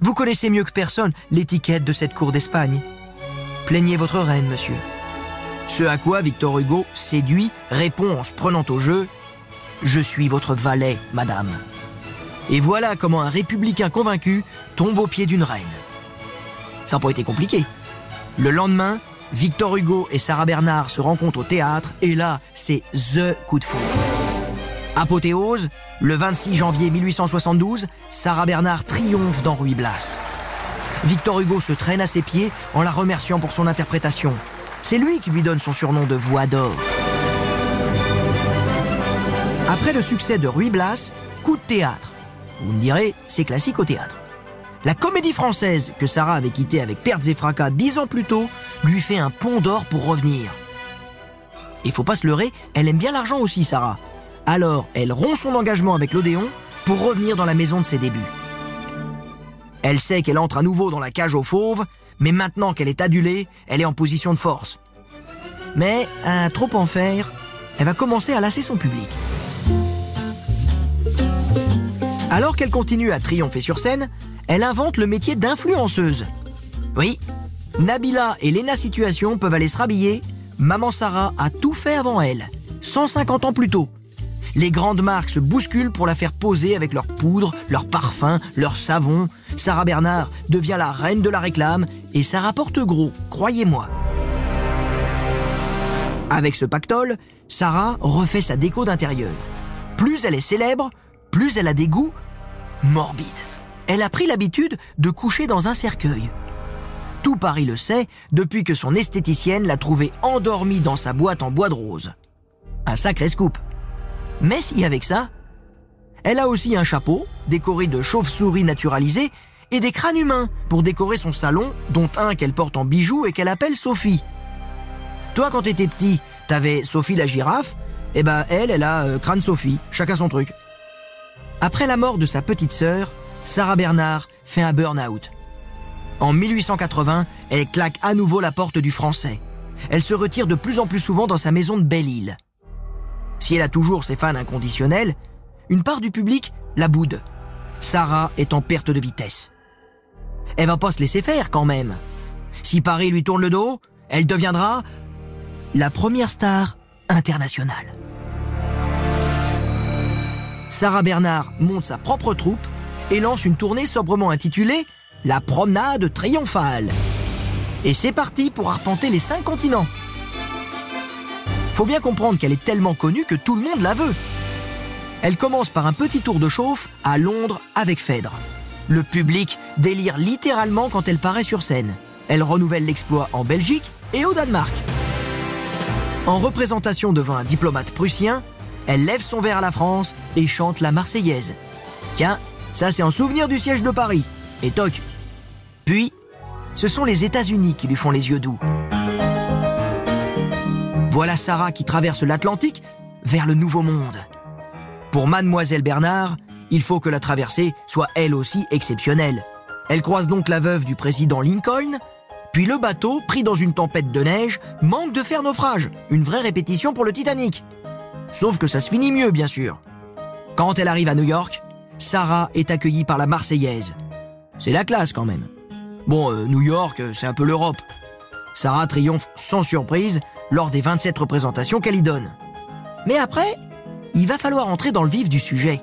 Vous 0.00 0.14
connaissez 0.14 0.50
mieux 0.50 0.64
que 0.64 0.72
personne 0.72 1.12
l'étiquette 1.30 1.84
de 1.84 1.92
cette 1.92 2.14
cour 2.14 2.32
d'Espagne. 2.32 2.80
Plaignez 3.66 3.96
votre 3.96 4.18
reine, 4.18 4.46
monsieur. 4.48 4.74
Ce 5.68 5.84
à 5.84 5.96
quoi 5.98 6.20
Victor 6.20 6.58
Hugo, 6.58 6.84
séduit, 6.94 7.50
répond 7.70 8.18
en 8.18 8.24
se 8.24 8.32
prenant 8.32 8.64
au 8.68 8.78
jeu 8.78 9.08
Je 9.82 10.00
suis 10.00 10.28
votre 10.28 10.54
valet, 10.54 10.98
madame. 11.12 11.48
Et 12.50 12.60
voilà 12.60 12.96
comment 12.96 13.22
un 13.22 13.30
républicain 13.30 13.90
convaincu 13.90 14.44
tombe 14.76 14.98
aux 14.98 15.06
pieds 15.06 15.26
d'une 15.26 15.42
reine. 15.42 15.62
Ça 16.86 16.96
n'a 16.96 17.00
pas 17.00 17.10
été 17.10 17.24
compliqué. 17.24 17.64
Le 18.38 18.50
lendemain, 18.50 18.98
Victor 19.32 19.76
Hugo 19.76 20.08
et 20.10 20.18
Sarah 20.18 20.44
Bernard 20.44 20.90
se 20.90 21.00
rencontrent 21.00 21.40
au 21.40 21.44
théâtre 21.44 21.92
et 22.02 22.14
là, 22.14 22.40
c'est 22.52 22.82
THE 22.92 23.34
coup 23.46 23.58
de 23.58 23.64
foudre. 23.64 23.82
Apothéose, 24.96 25.68
le 26.00 26.14
26 26.14 26.56
janvier 26.56 26.90
1872, 26.90 27.86
Sarah 28.10 28.46
Bernard 28.46 28.84
triomphe 28.84 29.42
dans 29.42 29.54
Ruy 29.54 29.74
Blas. 29.74 30.18
Victor 31.04 31.40
Hugo 31.40 31.60
se 31.60 31.72
traîne 31.72 32.00
à 32.00 32.06
ses 32.06 32.22
pieds 32.22 32.52
en 32.74 32.82
la 32.82 32.90
remerciant 32.90 33.40
pour 33.40 33.52
son 33.52 33.66
interprétation. 33.66 34.32
C'est 34.82 34.98
lui 34.98 35.18
qui 35.18 35.30
lui 35.30 35.42
donne 35.42 35.58
son 35.58 35.72
surnom 35.72 36.04
de 36.04 36.14
voix 36.14 36.46
d'or. 36.46 36.74
Après 39.68 39.94
le 39.94 40.02
succès 40.02 40.36
de 40.36 40.46
Ruy 40.46 40.68
Blas, 40.68 41.10
coup 41.42 41.56
de 41.56 41.62
théâtre. 41.62 42.12
Vous 42.60 42.72
me 42.72 42.80
direz, 42.80 43.14
c'est 43.28 43.44
classique 43.44 43.78
au 43.78 43.84
théâtre. 43.84 44.16
La 44.84 44.94
comédie 44.94 45.32
française 45.32 45.92
que 45.98 46.06
Sarah 46.06 46.34
avait 46.34 46.50
quittée 46.50 46.82
avec 46.82 47.02
pertes 47.02 47.26
et 47.28 47.34
fracas 47.34 47.70
dix 47.70 47.96
ans 47.96 48.06
plus 48.06 48.24
tôt 48.24 48.46
lui 48.84 49.00
fait 49.00 49.16
un 49.16 49.30
pont 49.30 49.60
d'or 49.62 49.86
pour 49.86 50.04
revenir. 50.04 50.50
Il 51.86 51.92
faut 51.92 52.04
pas 52.04 52.14
se 52.16 52.26
leurrer, 52.26 52.52
elle 52.74 52.88
aime 52.88 52.98
bien 52.98 53.12
l'argent 53.12 53.38
aussi, 53.38 53.64
Sarah. 53.64 53.98
Alors, 54.44 54.86
elle 54.92 55.12
rompt 55.12 55.36
son 55.36 55.54
engagement 55.54 55.94
avec 55.94 56.12
l'Odéon 56.12 56.44
pour 56.84 57.00
revenir 57.02 57.34
dans 57.34 57.46
la 57.46 57.54
maison 57.54 57.80
de 57.80 57.86
ses 57.86 57.98
débuts. 57.98 58.20
Elle 59.82 59.98
sait 59.98 60.20
qu'elle 60.20 60.38
entre 60.38 60.58
à 60.58 60.62
nouveau 60.62 60.90
dans 60.90 61.00
la 61.00 61.10
cage 61.10 61.34
aux 61.34 61.42
fauves, 61.42 61.86
mais 62.18 62.32
maintenant 62.32 62.74
qu'elle 62.74 62.88
est 62.88 63.00
adulée, 63.00 63.48
elle 63.66 63.80
est 63.80 63.86
en 63.86 63.94
position 63.94 64.34
de 64.34 64.38
force. 64.38 64.78
Mais, 65.74 66.06
à 66.24 66.50
trop 66.50 66.68
en 66.74 66.84
faire, 66.84 67.32
elle 67.78 67.86
va 67.86 67.94
commencer 67.94 68.34
à 68.34 68.40
lasser 68.40 68.60
son 68.60 68.76
public. 68.76 69.08
Alors 72.34 72.56
qu'elle 72.56 72.70
continue 72.70 73.12
à 73.12 73.20
triompher 73.20 73.60
sur 73.60 73.78
scène, 73.78 74.10
elle 74.48 74.64
invente 74.64 74.96
le 74.96 75.06
métier 75.06 75.36
d'influenceuse. 75.36 76.26
Oui, 76.96 77.20
Nabila 77.78 78.36
et 78.40 78.50
Lena 78.50 78.74
Situation 78.74 79.38
peuvent 79.38 79.54
aller 79.54 79.68
se 79.68 79.78
rhabiller. 79.78 80.20
Maman 80.58 80.90
Sarah 80.90 81.32
a 81.38 81.48
tout 81.48 81.72
fait 81.72 81.94
avant 81.94 82.20
elle, 82.20 82.50
150 82.80 83.44
ans 83.44 83.52
plus 83.52 83.68
tôt. 83.68 83.88
Les 84.56 84.72
grandes 84.72 85.00
marques 85.00 85.30
se 85.30 85.38
bousculent 85.38 85.92
pour 85.92 86.08
la 86.08 86.16
faire 86.16 86.32
poser 86.32 86.74
avec 86.74 86.92
leurs 86.92 87.06
poudres, 87.06 87.54
leurs 87.68 87.86
parfums, 87.86 88.40
leurs 88.56 88.74
savons. 88.74 89.28
Sarah 89.56 89.84
Bernard 89.84 90.32
devient 90.48 90.74
la 90.76 90.90
reine 90.90 91.22
de 91.22 91.30
la 91.30 91.38
réclame 91.38 91.86
et 92.14 92.24
ça 92.24 92.40
rapporte 92.40 92.80
gros, 92.80 93.12
croyez-moi. 93.30 93.88
Avec 96.30 96.56
ce 96.56 96.64
pactole, 96.64 97.16
Sarah 97.46 97.96
refait 98.00 98.40
sa 98.40 98.56
déco 98.56 98.84
d'intérieur. 98.84 99.30
Plus 99.96 100.24
elle 100.24 100.34
est 100.34 100.40
célèbre, 100.40 100.90
plus 101.34 101.56
elle 101.56 101.66
a 101.66 101.74
des 101.74 101.88
goûts 101.88 102.12
morbides. 102.84 103.26
Elle 103.88 104.02
a 104.02 104.08
pris 104.08 104.28
l'habitude 104.28 104.78
de 104.98 105.10
coucher 105.10 105.48
dans 105.48 105.66
un 105.66 105.74
cercueil. 105.74 106.30
Tout 107.24 107.34
Paris 107.34 107.64
le 107.64 107.74
sait 107.74 108.06
depuis 108.30 108.62
que 108.62 108.72
son 108.72 108.94
esthéticienne 108.94 109.66
l'a 109.66 109.76
trouvée 109.76 110.12
endormie 110.22 110.78
dans 110.78 110.94
sa 110.94 111.12
boîte 111.12 111.42
en 111.42 111.50
bois 111.50 111.68
de 111.68 111.74
rose. 111.74 112.12
Un 112.86 112.94
sacré 112.94 113.28
scoop. 113.28 113.58
Mais 114.42 114.60
si 114.60 114.84
avec 114.84 115.02
ça, 115.02 115.28
elle 116.22 116.38
a 116.38 116.46
aussi 116.46 116.76
un 116.76 116.84
chapeau 116.84 117.26
décoré 117.48 117.88
de 117.88 118.00
chauves-souris 118.00 118.62
naturalisées 118.62 119.32
et 119.72 119.80
des 119.80 119.90
crânes 119.90 120.18
humains 120.18 120.48
pour 120.68 120.84
décorer 120.84 121.16
son 121.16 121.32
salon, 121.32 121.72
dont 121.90 122.10
un 122.16 122.36
qu'elle 122.36 122.52
porte 122.52 122.76
en 122.76 122.84
bijoux 122.84 123.26
et 123.26 123.32
qu'elle 123.32 123.48
appelle 123.48 123.74
Sophie. 123.74 124.22
Toi, 125.34 125.48
quand 125.50 125.62
t'étais 125.62 125.88
petit, 125.88 126.20
t'avais 126.46 126.84
Sophie 126.84 127.16
la 127.16 127.26
girafe, 127.26 127.74
et 128.14 128.22
ben 128.22 128.44
elle, 128.50 128.70
elle 128.70 128.84
a 128.84 129.02
euh, 129.02 129.18
crâne 129.18 129.40
Sophie, 129.40 129.78
chacun 129.90 130.14
son 130.14 130.28
truc. 130.28 130.52
Après 131.64 131.86
la 131.86 131.96
mort 131.96 132.18
de 132.18 132.26
sa 132.26 132.42
petite 132.42 132.72
sœur, 132.72 133.10
Sarah 133.42 133.74
Bernard 133.74 134.28
fait 134.44 134.60
un 134.60 134.74
burn-out. 134.74 135.30
En 136.20 136.34
1880, 136.34 137.24
elle 137.48 137.66
claque 137.66 137.98
à 138.02 138.12
nouveau 138.12 138.42
la 138.42 138.52
porte 138.52 138.76
du 138.76 138.90
français. 138.90 139.40
Elle 139.88 140.02
se 140.02 140.12
retire 140.12 140.46
de 140.46 140.56
plus 140.56 140.78
en 140.78 140.86
plus 140.86 140.98
souvent 140.98 141.26
dans 141.26 141.38
sa 141.38 141.52
maison 141.52 141.78
de 141.78 141.82
Belle-Île. 141.82 142.36
Si 143.38 143.54
elle 143.54 143.62
a 143.62 143.70
toujours 143.70 144.04
ses 144.04 144.14
fans 144.14 144.34
inconditionnels, 144.34 145.14
une 145.70 145.82
part 145.82 146.02
du 146.02 146.10
public 146.10 146.52
la 146.76 146.88
boude. 146.88 147.22
Sarah 147.80 148.30
est 148.36 148.52
en 148.52 148.60
perte 148.60 148.90
de 148.90 149.00
vitesse. 149.00 149.50
Elle 150.58 150.66
va 150.66 150.76
pas 150.76 150.92
se 150.92 150.98
laisser 150.98 151.22
faire 151.22 151.50
quand 151.50 151.64
même. 151.64 151.96
Si 152.62 152.82
Paris 152.82 153.10
lui 153.10 153.24
tourne 153.24 153.40
le 153.40 153.48
dos, 153.48 153.80
elle 154.10 154.26
deviendra 154.26 154.82
la 155.74 155.88
première 155.88 156.28
star 156.28 156.76
internationale. 157.08 157.94
Sarah 160.74 161.02
Bernard 161.02 161.52
monte 161.60 161.84
sa 161.84 161.98
propre 161.98 162.34
troupe 162.34 162.66
et 163.12 163.20
lance 163.20 163.44
une 163.44 163.54
tournée 163.54 163.86
sobrement 163.86 164.30
intitulée 164.30 164.86
La 165.24 165.40
promenade 165.40 166.12
triomphale. 166.12 166.90
Et 167.84 167.94
c'est 167.94 168.10
parti 168.10 168.50
pour 168.50 168.72
arpenter 168.72 169.08
les 169.08 169.20
cinq 169.20 169.44
continents. 169.44 169.86
Faut 171.74 171.84
bien 171.84 172.00
comprendre 172.00 172.40
qu'elle 172.40 172.50
est 172.50 172.64
tellement 172.64 172.94
connue 172.94 173.24
que 173.24 173.36
tout 173.36 173.54
le 173.54 173.62
monde 173.62 173.82
la 173.82 173.94
veut. 173.94 174.12
Elle 175.22 175.36
commence 175.36 175.70
par 175.70 175.86
un 175.86 175.92
petit 175.92 176.22
tour 176.22 176.40
de 176.40 176.48
chauffe 176.48 176.88
à 177.04 177.18
Londres 177.18 177.60
avec 177.76 178.00
Phèdre. 178.00 178.32
Le 178.88 179.04
public 179.04 179.58
délire 179.76 180.18
littéralement 180.18 180.88
quand 180.88 181.06
elle 181.06 181.18
paraît 181.18 181.44
sur 181.44 181.62
scène. 181.62 181.94
Elle 182.26 182.42
renouvelle 182.42 182.84
l'exploit 182.84 183.28
en 183.32 183.44
Belgique 183.44 183.88
et 184.12 184.24
au 184.24 184.34
Danemark. 184.34 184.74
En 186.26 186.40
représentation 186.40 187.12
devant 187.12 187.36
un 187.36 187.44
diplomate 187.44 187.92
prussien, 187.92 188.42
elle 188.86 189.04
lève 189.04 189.22
son 189.22 189.40
verre 189.40 189.58
à 189.58 189.60
la 189.60 189.72
France 189.72 190.14
et 190.36 190.46
chante 190.46 190.80
la 190.80 190.92
Marseillaise. 190.92 191.54
Tiens, 192.16 192.38
ça 192.72 192.90
c'est 192.90 193.02
en 193.02 193.10
souvenir 193.10 193.48
du 193.48 193.58
siège 193.58 193.82
de 193.82 193.90
Paris. 193.90 194.24
Et 194.62 194.70
toc. 194.70 195.00
Puis, 195.84 196.12
ce 196.74 196.88
sont 196.88 197.04
les 197.04 197.24
États-Unis 197.24 197.74
qui 197.74 197.86
lui 197.86 197.96
font 197.96 198.10
les 198.10 198.30
yeux 198.30 198.40
doux. 198.40 198.58
Voilà 201.10 201.36
Sarah 201.36 201.70
qui 201.70 201.84
traverse 201.84 202.22
l'Atlantique 202.22 202.82
vers 203.24 203.46
le 203.46 203.54
Nouveau 203.54 203.82
Monde. 203.82 204.18
Pour 205.12 205.28
Mademoiselle 205.28 205.82
Bernard, 205.82 206.36
il 206.70 206.82
faut 206.82 206.98
que 206.98 207.08
la 207.08 207.20
traversée 207.20 207.72
soit 207.86 208.08
elle 208.16 208.34
aussi 208.34 208.64
exceptionnelle. 208.70 209.44
Elle 209.88 210.02
croise 210.02 210.26
donc 210.26 210.48
la 210.48 210.60
veuve 210.60 210.84
du 210.84 210.96
président 210.96 211.40
Lincoln, 211.40 211.98
puis 212.52 212.64
le 212.64 212.78
bateau, 212.78 213.20
pris 213.28 213.42
dans 213.42 213.54
une 213.54 213.72
tempête 213.72 214.10
de 214.10 214.22
neige, 214.22 214.60
manque 214.82 215.12
de 215.12 215.22
faire 215.22 215.42
naufrage. 215.42 215.90
Une 216.10 216.24
vraie 216.24 216.40
répétition 216.40 216.94
pour 216.94 217.04
le 217.04 217.12
Titanic. 217.12 217.64
Sauf 218.34 218.58
que 218.58 218.66
ça 218.66 218.80
se 218.80 218.90
finit 218.90 219.12
mieux, 219.12 219.30
bien 219.30 219.46
sûr. 219.46 219.80
Quand 220.56 220.78
elle 220.80 220.88
arrive 220.88 221.08
à 221.08 221.14
New 221.14 221.22
York, 221.22 221.62
Sarah 221.98 222.50
est 222.54 222.72
accueillie 222.72 223.04
par 223.04 223.16
la 223.16 223.26
Marseillaise. 223.26 223.94
C'est 224.58 224.72
la 224.72 224.84
classe 224.84 225.12
quand 225.12 225.24
même. 225.24 225.46
Bon, 226.08 226.32
euh, 226.32 226.44
New 226.44 226.60
York, 226.60 226.98
euh, 226.98 227.12
c'est 227.14 227.28
un 227.28 227.32
peu 227.32 227.44
l'Europe. 227.44 227.76
Sarah 228.54 228.88
triomphe 228.88 229.28
sans 229.36 229.62
surprise 229.62 230.18
lors 230.50 230.70
des 230.70 230.80
27 230.80 231.16
représentations 231.16 231.80
qu'elle 231.80 231.94
y 231.94 232.02
donne. 232.02 232.28
Mais 233.06 233.16
après, 233.16 233.54
il 234.14 234.26
va 234.26 234.36
falloir 234.36 234.66
entrer 234.66 234.90
dans 234.90 235.04
le 235.04 235.10
vif 235.10 235.28
du 235.28 235.38
sujet. 235.38 235.80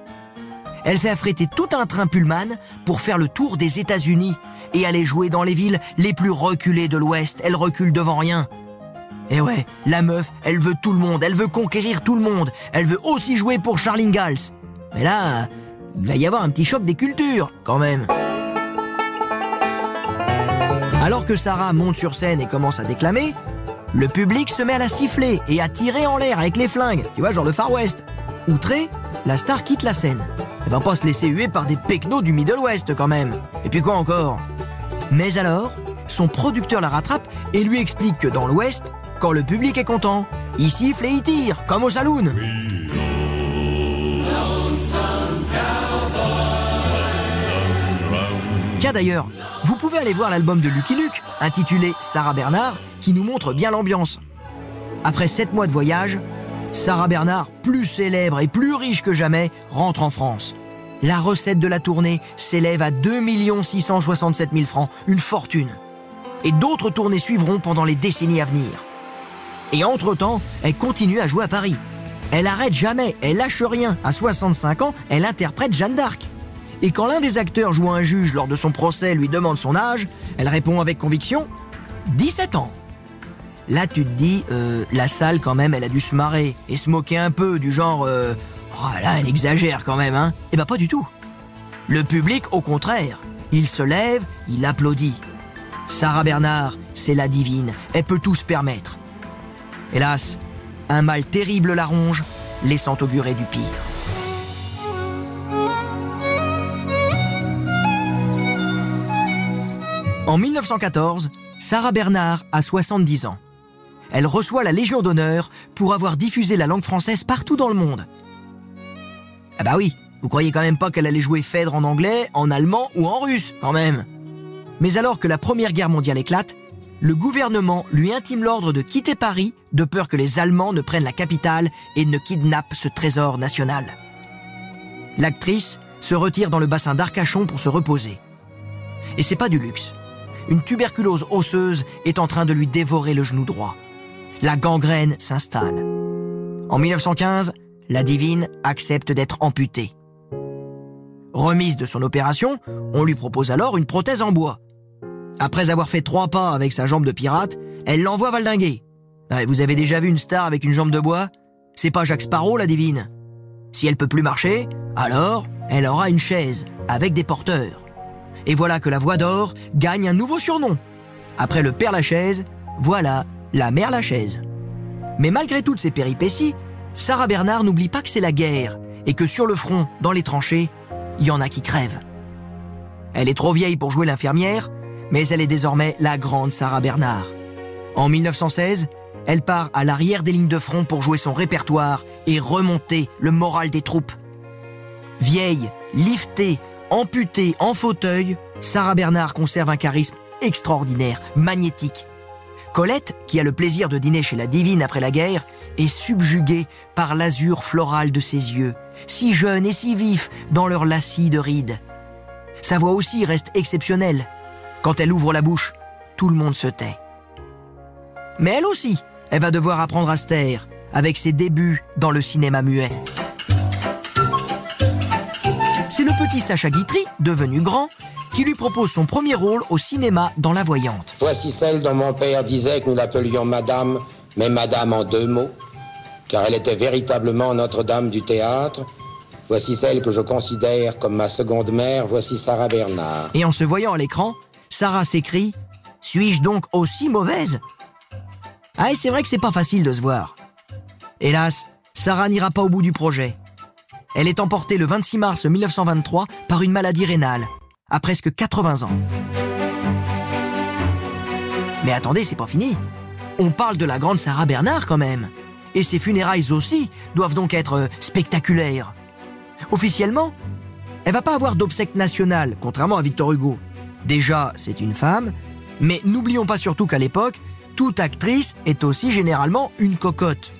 Elle 0.84 1.00
fait 1.00 1.10
affréter 1.10 1.48
tout 1.48 1.70
un 1.74 1.86
train 1.86 2.06
Pullman 2.06 2.58
pour 2.86 3.00
faire 3.00 3.18
le 3.18 3.30
tour 3.30 3.56
des 3.56 3.80
États-Unis 3.80 4.36
et 4.74 4.86
aller 4.86 5.06
jouer 5.06 5.30
dans 5.30 5.44
les 5.44 5.54
villes 5.54 5.80
les 5.98 6.14
plus 6.14 6.32
reculées 6.32 6.90
de 6.90 6.98
l'Ouest. 6.98 7.40
Elle 7.46 7.56
recule 7.56 7.94
devant 7.94 8.18
rien. 8.18 8.48
Et 9.32 9.36
eh 9.36 9.42
ouais, 9.42 9.66
la 9.86 10.02
meuf, 10.02 10.30
elle 10.44 10.60
veut 10.60 10.76
tout 10.84 10.92
le 10.92 11.00
monde, 11.00 11.24
elle 11.24 11.36
veut 11.36 11.48
conquérir 11.48 12.02
tout 12.02 12.16
le 12.16 12.22
monde, 12.22 12.52
elle 12.74 12.86
veut 12.86 13.00
aussi 13.06 13.38
jouer 13.38 13.60
pour 13.60 13.80
Charlie 13.80 14.12
Gals. 14.12 14.52
Mais 14.94 15.06
là, 15.06 15.48
il 15.96 16.06
va 16.06 16.18
y 16.18 16.28
avoir 16.28 16.44
un 16.44 16.50
petit 16.50 16.66
choc 16.66 16.84
des 16.84 16.96
cultures, 16.96 17.50
quand 17.64 17.80
même. 17.80 18.08
Alors 21.02 21.26
que 21.26 21.38
Sarah 21.38 21.72
monte 21.72 21.96
sur 21.96 22.14
scène 22.14 22.42
et 22.42 22.46
commence 22.46 22.82
à 22.82 22.84
déclamer, 22.84 23.34
le 23.94 24.10
public 24.10 24.50
se 24.50 24.64
met 24.64 24.74
à 24.74 24.80
la 24.80 24.90
siffler 24.90 25.40
et 25.48 25.62
à 25.62 25.70
tirer 25.70 26.06
en 26.06 26.18
l'air 26.18 26.38
avec 26.38 26.58
les 26.58 26.68
flingues, 26.68 27.06
tu 27.16 27.22
vois, 27.22 27.32
genre 27.32 27.46
le 27.46 27.54
Far 27.54 27.72
West. 27.72 28.04
Outré, 28.50 28.90
la 29.26 29.38
star 29.38 29.64
quitte 29.64 29.84
la 29.84 29.94
scène. 29.94 30.20
Elle 30.66 30.74
va 30.74 30.82
pas 30.82 30.96
se 30.96 31.06
laisser 31.06 31.28
huer 31.28 31.48
par 31.48 31.66
des 31.66 31.78
pecnos 31.78 32.22
du 32.22 32.34
Middle 32.34 32.60
West, 32.60 32.94
quand 32.96 33.08
même. 33.08 33.34
Et 33.64 33.70
puis 33.70 33.82
quoi 33.82 33.96
encore? 33.96 34.42
Mais 35.10 35.38
alors, 35.38 35.72
son 36.08 36.28
producteur 36.28 36.82
la 36.82 36.90
rattrape 36.90 37.30
et 37.54 37.64
lui 37.64 37.80
explique 37.80 38.18
que 38.20 38.28
dans 38.28 38.46
l'Ouest, 38.46 38.92
quand 39.22 39.32
le 39.32 39.44
public 39.44 39.78
est 39.78 39.86
content. 39.86 40.26
Il 40.58 40.70
siffle 40.70 41.06
et 41.06 41.10
il 41.10 41.22
tire, 41.22 41.64
comme 41.68 41.84
au 41.84 41.90
saloon. 41.90 42.34
Tiens 48.80 48.94
d'ailleurs, 48.94 49.28
vous 49.64 49.76
pouvez 49.76 50.00
aller 50.00 50.14
voir 50.14 50.32
l'album 50.32 50.60
de 50.60 50.68
Lucky 50.68 50.96
Luke, 50.96 51.22
intitulé 51.40 51.94
Sarah 52.00 52.34
Bernard, 52.34 52.80
qui 53.00 53.14
nous 53.14 53.24
montre 53.24 53.54
bien 53.54 53.70
l'ambiance. 53.70 54.20
Après 55.04 55.28
sept 55.28 55.54
mois 55.54 55.68
de 55.68 55.72
voyage, 55.72 56.18
Sarah 56.72 57.08
Bernard, 57.08 57.48
plus 57.62 57.86
célèbre 57.86 58.40
et 58.40 58.48
plus 58.48 58.74
riche 58.74 59.04
que 59.04 59.14
jamais, 59.14 59.52
rentre 59.70 60.02
en 60.02 60.10
France. 60.10 60.56
La 61.04 61.20
recette 61.20 61.60
de 61.60 61.68
la 61.68 61.80
tournée 61.80 62.22
s'élève 62.38 62.82
à 62.82 62.90
2 62.90 63.22
667 63.62 64.50
000 64.52 64.66
francs, 64.66 64.90
une 65.06 65.20
fortune. 65.20 65.70
Et 66.44 66.52
d'autres 66.52 66.90
tournées 66.90 67.20
suivront 67.20 67.60
pendant 67.60 67.86
les 67.86 67.96
décennies 67.96 68.42
à 68.42 68.46
venir. 68.46 68.70
Et 69.74 69.84
entre-temps, 69.84 70.42
elle 70.64 70.76
continue 70.76 71.20
à 71.20 71.28
jouer 71.28 71.46
à 71.46 71.48
Paris. 71.48 71.76
Elle 72.32 72.48
arrête 72.48 72.74
jamais, 72.74 73.16
elle 73.22 73.38
lâche 73.38 73.62
rien. 73.62 73.98
À 74.04 74.12
65 74.12 74.82
ans, 74.82 74.94
elle 75.10 75.26
interprète 75.26 75.74
Jeanne 75.74 75.96
d'Arc. 75.96 76.28
Et 76.82 76.92
quand 76.92 77.08
l'un 77.08 77.22
des 77.22 77.38
acteurs 77.38 77.74
jouant 77.74 77.94
un 77.94 78.04
juge 78.04 78.34
lors 78.34 78.48
de 78.48 78.56
son 78.56 78.72
procès 78.72 79.14
lui 79.14 79.30
demande 79.30 79.58
son 79.58 79.76
âge, 79.76 80.08
elle 80.38 80.48
répond 80.48 80.82
avec 80.82 80.98
conviction 80.98 81.48
17 82.16 82.56
ans. 82.56 82.72
Là, 83.70 83.88
tu 83.88 84.04
te 84.04 84.10
dis, 84.10 84.44
euh, 84.52 84.84
la 84.92 85.08
salle, 85.08 85.40
quand 85.40 85.56
même, 85.56 85.74
elle 85.74 85.84
a 85.84 85.90
dû 85.90 86.00
se 86.00 86.16
marrer 86.16 86.56
et 86.68 86.78
se 86.78 86.90
moquer 86.90 87.18
un 87.18 87.32
peu, 87.32 87.60
du 87.60 87.72
genre, 87.72 88.04
euh, 88.04 88.34
oh 88.74 88.90
là, 89.02 89.20
elle 89.20 89.30
exagère 89.30 89.84
quand 89.86 89.96
même, 89.96 90.16
hein. 90.16 90.34
Eh 90.52 90.58
ben, 90.58 90.66
pas 90.66 90.78
du 90.78 90.88
tout. 90.88 91.08
Le 91.88 92.04
public, 92.04 92.44
au 92.52 92.62
contraire, 92.62 93.22
il 93.52 93.68
se 93.68 93.84
lève, 93.84 94.24
il 94.50 94.66
applaudit. 94.66 95.16
Sarah 95.88 96.24
Bernard, 96.24 96.78
c'est 96.96 97.14
la 97.14 97.28
divine, 97.28 97.74
elle 97.94 98.04
peut 98.04 98.20
tout 98.20 98.36
se 98.36 98.44
permettre. 98.44 98.98
Hélas, 99.94 100.38
un 100.90 101.02
mal 101.02 101.26
terrible 101.26 101.74
la 101.74 101.86
ronge, 101.86 102.24
laissant 102.64 102.98
augurer 103.02 103.34
du 103.34 103.44
pire. 103.46 103.62
En 110.28 110.38
1914, 110.38 111.30
Sarah 111.60 111.92
Bernard 111.92 112.46
a 112.54 112.62
70 112.62 113.26
ans. 113.26 113.38
Elle 114.12 114.28
reçoit 114.28 114.64
la 114.64 114.72
Légion 114.72 115.02
d'honneur 115.02 115.52
pour 115.76 115.94
avoir 115.94 116.16
diffusé 116.16 116.56
la 116.56 116.68
langue 116.68 116.84
française 116.84 117.24
partout 117.24 117.58
dans 117.58 117.68
le 117.68 117.74
monde. 117.74 118.08
Ah 119.60 119.64
bah 119.64 119.74
oui, 119.76 119.94
vous 120.22 120.30
croyez 120.30 120.52
quand 120.52 120.62
même 120.62 120.78
pas 120.78 120.90
qu'elle 120.90 121.08
allait 121.08 121.22
jouer 121.22 121.42
Phèdre 121.42 121.76
en 121.76 121.84
anglais, 121.84 122.30
en 122.34 122.50
allemand 122.50 122.90
ou 122.96 123.08
en 123.08 123.20
russe, 123.20 123.54
quand 123.60 123.74
même. 123.74 124.06
Mais 124.80 124.98
alors 124.98 125.20
que 125.20 125.28
la 125.28 125.38
Première 125.38 125.74
Guerre 125.74 125.90
mondiale 125.90 126.18
éclate, 126.18 126.56
le 127.02 127.16
gouvernement 127.16 127.84
lui 127.92 128.14
intime 128.14 128.44
l'ordre 128.44 128.72
de 128.72 128.82
quitter 128.82 129.16
Paris 129.16 129.56
de 129.74 129.86
peur 129.86 130.08
que 130.08 130.18
les 130.18 130.38
Allemands 130.38 130.72
ne 130.72 130.82
prennent 130.82 131.04
la 131.04 131.12
capitale 131.12 131.70
et 131.96 132.06
ne 132.06 132.18
kidnappent 132.20 132.76
ce 132.76 132.88
trésor 132.88 133.40
national. 133.40 133.86
L'actrice 135.18 135.80
se 136.00 136.14
retire 136.14 136.52
dans 136.52 136.60
le 136.60 136.68
bassin 136.68 136.94
d'Arcachon 136.94 137.48
pour 137.48 137.60
se 137.60 137.70
reposer. 137.70 138.20
Et 139.18 139.24
c'est 139.24 139.36
pas 139.36 139.50
du 139.50 139.58
luxe. 139.58 139.94
Une 140.48 140.62
tuberculose 140.62 141.26
osseuse 141.32 141.86
est 142.06 142.20
en 142.20 142.28
train 142.28 142.46
de 142.46 142.54
lui 142.54 142.68
dévorer 142.68 143.14
le 143.14 143.24
genou 143.24 143.46
droit. 143.46 143.76
La 144.44 144.56
gangrène 144.56 145.16
s'installe. 145.20 145.86
En 146.70 146.78
1915, 146.78 147.52
la 147.90 148.04
divine 148.04 148.48
accepte 148.64 149.12
d'être 149.12 149.38
amputée. 149.42 149.92
Remise 151.34 151.78
de 151.78 151.86
son 151.86 152.02
opération, 152.04 152.58
on 152.94 153.04
lui 153.04 153.16
propose 153.16 153.52
alors 153.52 153.78
une 153.78 153.86
prothèse 153.86 154.22
en 154.22 154.32
bois. 154.32 154.60
Après 155.40 155.70
avoir 155.70 155.90
fait 155.90 156.02
trois 156.02 156.28
pas 156.28 156.52
avec 156.52 156.72
sa 156.72 156.86
jambe 156.86 157.06
de 157.06 157.12
pirate, 157.12 157.58
elle 157.86 158.04
l'envoie 158.04 158.32
valdinguer. 158.32 158.84
Vous 159.48 159.62
avez 159.62 159.76
déjà 159.76 160.00
vu 160.00 160.10
une 160.10 160.18
star 160.18 160.46
avec 160.46 160.64
une 160.64 160.74
jambe 160.74 160.92
de 160.92 161.00
bois? 161.00 161.30
C'est 161.74 161.92
pas 161.92 162.06
Jacques 162.06 162.24
Sparrow, 162.24 162.58
la 162.58 162.68
divine. 162.68 163.06
Si 163.72 163.88
elle 163.88 163.96
peut 163.96 164.08
plus 164.08 164.22
marcher, 164.22 164.68
alors 164.96 165.46
elle 165.70 165.88
aura 165.88 166.10
une 166.10 166.20
chaise 166.20 166.66
avec 166.88 167.14
des 167.14 167.24
porteurs. 167.24 167.86
Et 168.46 168.56
voilà 168.56 168.80
que 168.80 168.90
la 168.90 169.00
voix 169.00 169.18
d'or 169.18 169.54
gagne 169.76 170.10
un 170.10 170.14
nouveau 170.14 170.38
surnom. 170.38 170.78
Après 171.38 171.62
le 171.62 171.72
père 171.72 171.92
Lachaise, 171.92 172.44
voilà 172.80 173.24
la 173.54 173.72
mère 173.72 173.92
Lachaise. 173.92 174.42
Mais 175.18 175.32
malgré 175.32 175.64
toutes 175.64 175.80
ces 175.80 175.92
péripéties, 175.92 176.56
Sarah 176.94 177.28
Bernard 177.28 177.64
n'oublie 177.64 177.90
pas 177.90 178.02
que 178.02 178.10
c'est 178.10 178.20
la 178.20 178.32
guerre 178.34 178.78
et 179.06 179.14
que 179.14 179.26
sur 179.26 179.48
le 179.48 179.56
front, 179.56 179.88
dans 180.02 180.12
les 180.12 180.24
tranchées, 180.24 180.70
il 181.20 181.26
y 181.26 181.32
en 181.32 181.40
a 181.40 181.48
qui 181.48 181.62
crèvent. 181.62 182.00
Elle 183.14 183.30
est 183.30 183.38
trop 183.38 183.54
vieille 183.54 183.78
pour 183.78 183.92
jouer 183.92 184.06
l'infirmière, 184.06 184.70
mais 185.12 185.28
elle 185.28 185.42
est 185.42 185.48
désormais 185.48 185.96
la 186.00 186.18
grande 186.18 186.52
Sarah 186.52 186.82
Bernard. 186.82 187.28
En 187.96 188.10
1916, 188.10 188.88
elle 189.28 189.42
part 189.42 189.70
à 189.74 189.84
l'arrière 189.84 190.24
des 190.24 190.32
lignes 190.32 190.48
de 190.48 190.60
front 190.60 190.84
pour 190.84 191.04
jouer 191.04 191.18
son 191.18 191.34
répertoire 191.34 192.06
et 192.26 192.40
remonter 192.40 193.10
le 193.20 193.32
moral 193.32 193.70
des 193.70 193.82
troupes. 193.82 194.14
Vieille, 195.20 195.70
liftée, 195.94 196.60
amputée, 196.90 197.56
en 197.60 197.74
fauteuil, 197.74 198.38
Sarah 198.60 198.96
Bernard 198.96 199.34
conserve 199.34 199.70
un 199.70 199.78
charisme 199.78 200.16
extraordinaire, 200.42 201.22
magnétique. 201.36 202.08
Colette, 202.74 203.16
qui 203.28 203.40
a 203.40 203.44
le 203.44 203.52
plaisir 203.52 203.90
de 203.90 203.98
dîner 203.98 204.24
chez 204.24 204.38
la 204.38 204.48
divine 204.48 204.82
après 204.82 205.02
la 205.02 205.12
guerre, 205.12 205.46
est 205.78 205.88
subjuguée 205.88 206.68
par 206.96 207.16
l'azur 207.16 207.64
floral 207.64 208.12
de 208.12 208.20
ses 208.20 208.54
yeux, 208.54 208.74
si 209.08 209.34
jeunes 209.34 209.66
et 209.66 209.74
si 209.74 209.94
vifs 209.94 210.30
dans 210.52 210.68
leur 210.68 210.86
lacis 210.86 211.30
de 211.30 211.40
rides. 211.40 211.80
Sa 212.62 212.78
voix 212.78 212.92
aussi 212.92 213.26
reste 213.26 213.48
exceptionnelle. 213.56 214.28
Quand 214.82 215.00
elle 215.00 215.14
ouvre 215.14 215.32
la 215.32 215.42
bouche, 215.42 215.74
tout 216.18 216.28
le 216.28 216.36
monde 216.36 216.56
se 216.56 216.68
tait. 216.68 216.98
Mais 218.40 218.56
elle 218.58 218.66
aussi, 218.66 218.98
elle 219.30 219.42
va 219.42 219.52
devoir 219.52 219.80
apprendre 219.80 220.10
à 220.10 220.18
se 220.18 220.26
taire 220.26 220.68
avec 220.92 221.18
ses 221.18 221.34
débuts 221.34 221.84
dans 221.98 222.12
le 222.12 222.22
cinéma 222.22 222.62
muet. 222.64 222.90
C'est 225.90 226.04
le 226.04 226.12
petit 226.26 226.40
Sacha 226.40 226.70
Guitry, 226.70 227.06
devenu 227.20 227.62
grand, 227.62 227.90
qui 228.34 228.44
lui 228.44 228.56
propose 228.56 228.92
son 228.92 229.06
premier 229.06 229.36
rôle 229.36 229.62
au 229.70 229.78
cinéma 229.78 230.32
dans 230.38 230.54
La 230.54 230.64
Voyante. 230.64 231.16
Voici 231.20 231.52
celle 231.52 231.82
dont 231.82 231.94
mon 231.94 232.14
père 232.14 232.44
disait 232.44 232.82
que 232.82 232.90
nous 232.90 232.96
l'appelions 232.96 233.46
Madame, 233.46 234.00
mais 234.36 234.50
Madame 234.50 234.94
en 234.94 235.04
deux 235.04 235.28
mots, 235.28 235.52
car 236.28 236.46
elle 236.48 236.56
était 236.56 236.76
véritablement 236.76 237.54
Notre-Dame 237.54 238.10
du 238.10 238.22
théâtre. 238.22 238.86
Voici 239.48 239.76
celle 239.76 240.02
que 240.02 240.12
je 240.12 240.22
considère 240.22 240.98
comme 240.98 241.16
ma 241.16 241.28
seconde 241.28 241.72
mère, 241.72 242.08
voici 242.08 242.38
Sarah 242.38 242.70
Bernard. 242.70 243.30
Et 243.34 243.44
en 243.44 243.52
se 243.52 243.66
voyant 243.66 243.94
à 243.94 243.98
l'écran, 243.98 244.34
Sarah 244.72 245.04
s'écrie 245.04 245.54
Suis-je 246.00 246.42
donc 246.42 246.66
aussi 246.72 247.10
mauvaise? 247.10 247.60
Ah, 248.78 248.92
et 248.92 248.96
c'est 248.96 249.10
vrai 249.10 249.22
que 249.22 249.28
c'est 249.28 249.38
pas 249.38 249.52
facile 249.52 249.84
de 249.84 249.92
se 249.92 250.02
voir. 250.02 250.36
Hélas, 251.20 251.66
Sarah 251.94 252.30
n'ira 252.30 252.52
pas 252.52 252.64
au 252.64 252.70
bout 252.70 252.82
du 252.82 252.94
projet. 252.94 253.36
Elle 254.16 254.30
est 254.30 254.40
emportée 254.40 254.78
le 254.78 254.86
26 254.86 255.18
mars 255.18 255.46
1923 255.46 256.26
par 256.48 256.62
une 256.64 256.72
maladie 256.72 257.06
rénale, 257.06 257.46
à 257.90 258.00
presque 258.00 258.34
80 258.34 258.84
ans. 258.84 258.92
Mais 261.84 261.92
attendez, 261.92 262.24
c'est 262.24 262.36
pas 262.36 262.48
fini. 262.48 262.78
On 263.40 263.52
parle 263.52 263.76
de 263.76 263.86
la 263.86 264.00
grande 264.00 264.20
Sarah 264.20 264.46
Bernard 264.46 264.88
quand 264.88 264.98
même. 264.98 265.30
Et 265.76 265.84
ses 265.84 266.00
funérailles 266.00 266.52
aussi 266.52 266.90
doivent 267.14 267.34
donc 267.34 267.54
être 267.54 267.74
euh, 267.74 267.88
spectaculaires. 268.00 268.94
Officiellement, 269.72 270.34
elle 271.04 271.14
va 271.14 271.22
pas 271.22 271.36
avoir 271.36 271.56
d'obsèque 271.56 271.96
nationale, 271.96 272.56
contrairement 272.62 272.98
à 272.98 273.02
Victor 273.02 273.34
Hugo. 273.34 273.60
Déjà, 274.06 274.54
c'est 274.56 274.82
une 274.82 274.94
femme, 274.94 275.32
mais 275.80 276.02
n'oublions 276.06 276.46
pas 276.46 276.58
surtout 276.58 276.88
qu'à 276.88 276.98
l'époque, 276.98 277.40
toute 277.76 278.00
actrice 278.00 278.56
est 278.66 278.84
aussi 278.84 279.12
généralement 279.12 279.72
une 279.80 279.98
cocotte. 279.98 280.52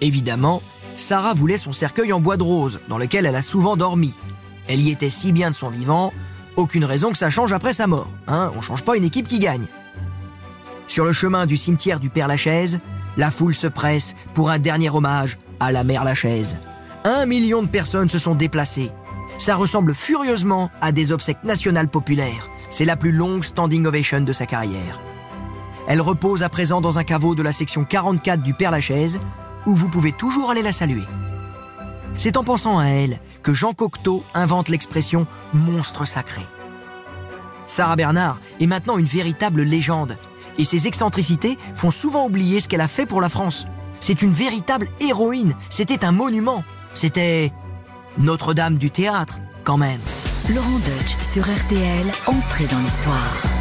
Évidemment, 0.00 0.62
Sarah 0.96 1.34
voulait 1.34 1.58
son 1.58 1.72
cercueil 1.72 2.12
en 2.12 2.20
bois 2.20 2.36
de 2.36 2.42
rose, 2.42 2.80
dans 2.88 2.98
lequel 2.98 3.26
elle 3.26 3.36
a 3.36 3.42
souvent 3.42 3.76
dormi. 3.76 4.14
Elle 4.68 4.80
y 4.80 4.90
était 4.90 5.10
si 5.10 5.32
bien 5.32 5.50
de 5.50 5.54
son 5.54 5.68
vivant, 5.68 6.12
aucune 6.56 6.84
raison 6.84 7.10
que 7.10 7.18
ça 7.18 7.30
change 7.30 7.52
après 7.52 7.72
sa 7.72 7.86
mort. 7.86 8.08
Hein, 8.26 8.52
on 8.56 8.60
change 8.60 8.84
pas 8.84 8.96
une 8.96 9.04
équipe 9.04 9.28
qui 9.28 9.38
gagne. 9.38 9.66
Sur 10.86 11.04
le 11.04 11.12
chemin 11.12 11.46
du 11.46 11.56
cimetière 11.56 12.00
du 12.00 12.10
Père 12.10 12.28
Lachaise, 12.28 12.78
la 13.16 13.30
foule 13.30 13.54
se 13.54 13.66
presse 13.66 14.14
pour 14.34 14.50
un 14.50 14.58
dernier 14.58 14.90
hommage 14.90 15.38
à 15.60 15.72
la 15.72 15.84
mère 15.84 16.04
Lachaise. 16.04 16.58
Un 17.04 17.26
million 17.26 17.62
de 17.62 17.68
personnes 17.68 18.08
se 18.08 18.18
sont 18.18 18.34
déplacées. 18.34 18.90
Ça 19.38 19.56
ressemble 19.56 19.94
furieusement 19.94 20.70
à 20.80 20.92
des 20.92 21.12
obsèques 21.12 21.44
nationales 21.44 21.88
populaires. 21.88 22.48
C'est 22.70 22.84
la 22.84 22.96
plus 22.96 23.12
longue 23.12 23.44
standing 23.44 23.86
ovation 23.86 24.20
de 24.20 24.32
sa 24.32 24.46
carrière. 24.46 25.00
Elle 25.86 26.00
repose 26.00 26.42
à 26.42 26.48
présent 26.48 26.80
dans 26.80 26.98
un 26.98 27.04
caveau 27.04 27.34
de 27.34 27.42
la 27.42 27.52
section 27.52 27.84
44 27.84 28.42
du 28.42 28.54
Père 28.54 28.70
Lachaise, 28.70 29.20
où 29.66 29.74
vous 29.74 29.88
pouvez 29.88 30.12
toujours 30.12 30.50
aller 30.50 30.62
la 30.62 30.72
saluer. 30.72 31.04
C'est 32.16 32.36
en 32.36 32.44
pensant 32.44 32.78
à 32.78 32.86
elle 32.86 33.18
que 33.42 33.52
Jean 33.52 33.72
Cocteau 33.72 34.24
invente 34.34 34.68
l'expression 34.68 35.26
monstre 35.52 36.06
sacré. 36.06 36.42
Sarah 37.66 37.96
Bernard 37.96 38.40
est 38.60 38.66
maintenant 38.66 38.98
une 38.98 39.06
véritable 39.06 39.62
légende, 39.62 40.16
et 40.58 40.64
ses 40.64 40.86
excentricités 40.86 41.58
font 41.74 41.90
souvent 41.90 42.26
oublier 42.26 42.60
ce 42.60 42.68
qu'elle 42.68 42.80
a 42.80 42.88
fait 42.88 43.06
pour 43.06 43.20
la 43.20 43.28
France. 43.28 43.66
C'est 44.00 44.22
une 44.22 44.32
véritable 44.32 44.88
héroïne, 45.00 45.54
c'était 45.70 46.04
un 46.04 46.12
monument, 46.12 46.62
c'était 46.94 47.52
Notre-Dame 48.18 48.78
du 48.78 48.90
théâtre, 48.90 49.38
quand 49.64 49.76
même. 49.76 50.00
Laurent 50.54 50.78
Deutsch 50.78 51.16
sur 51.22 51.42
RTL, 51.42 52.06
entrée 52.26 52.66
dans 52.66 52.78
l'histoire. 52.78 53.53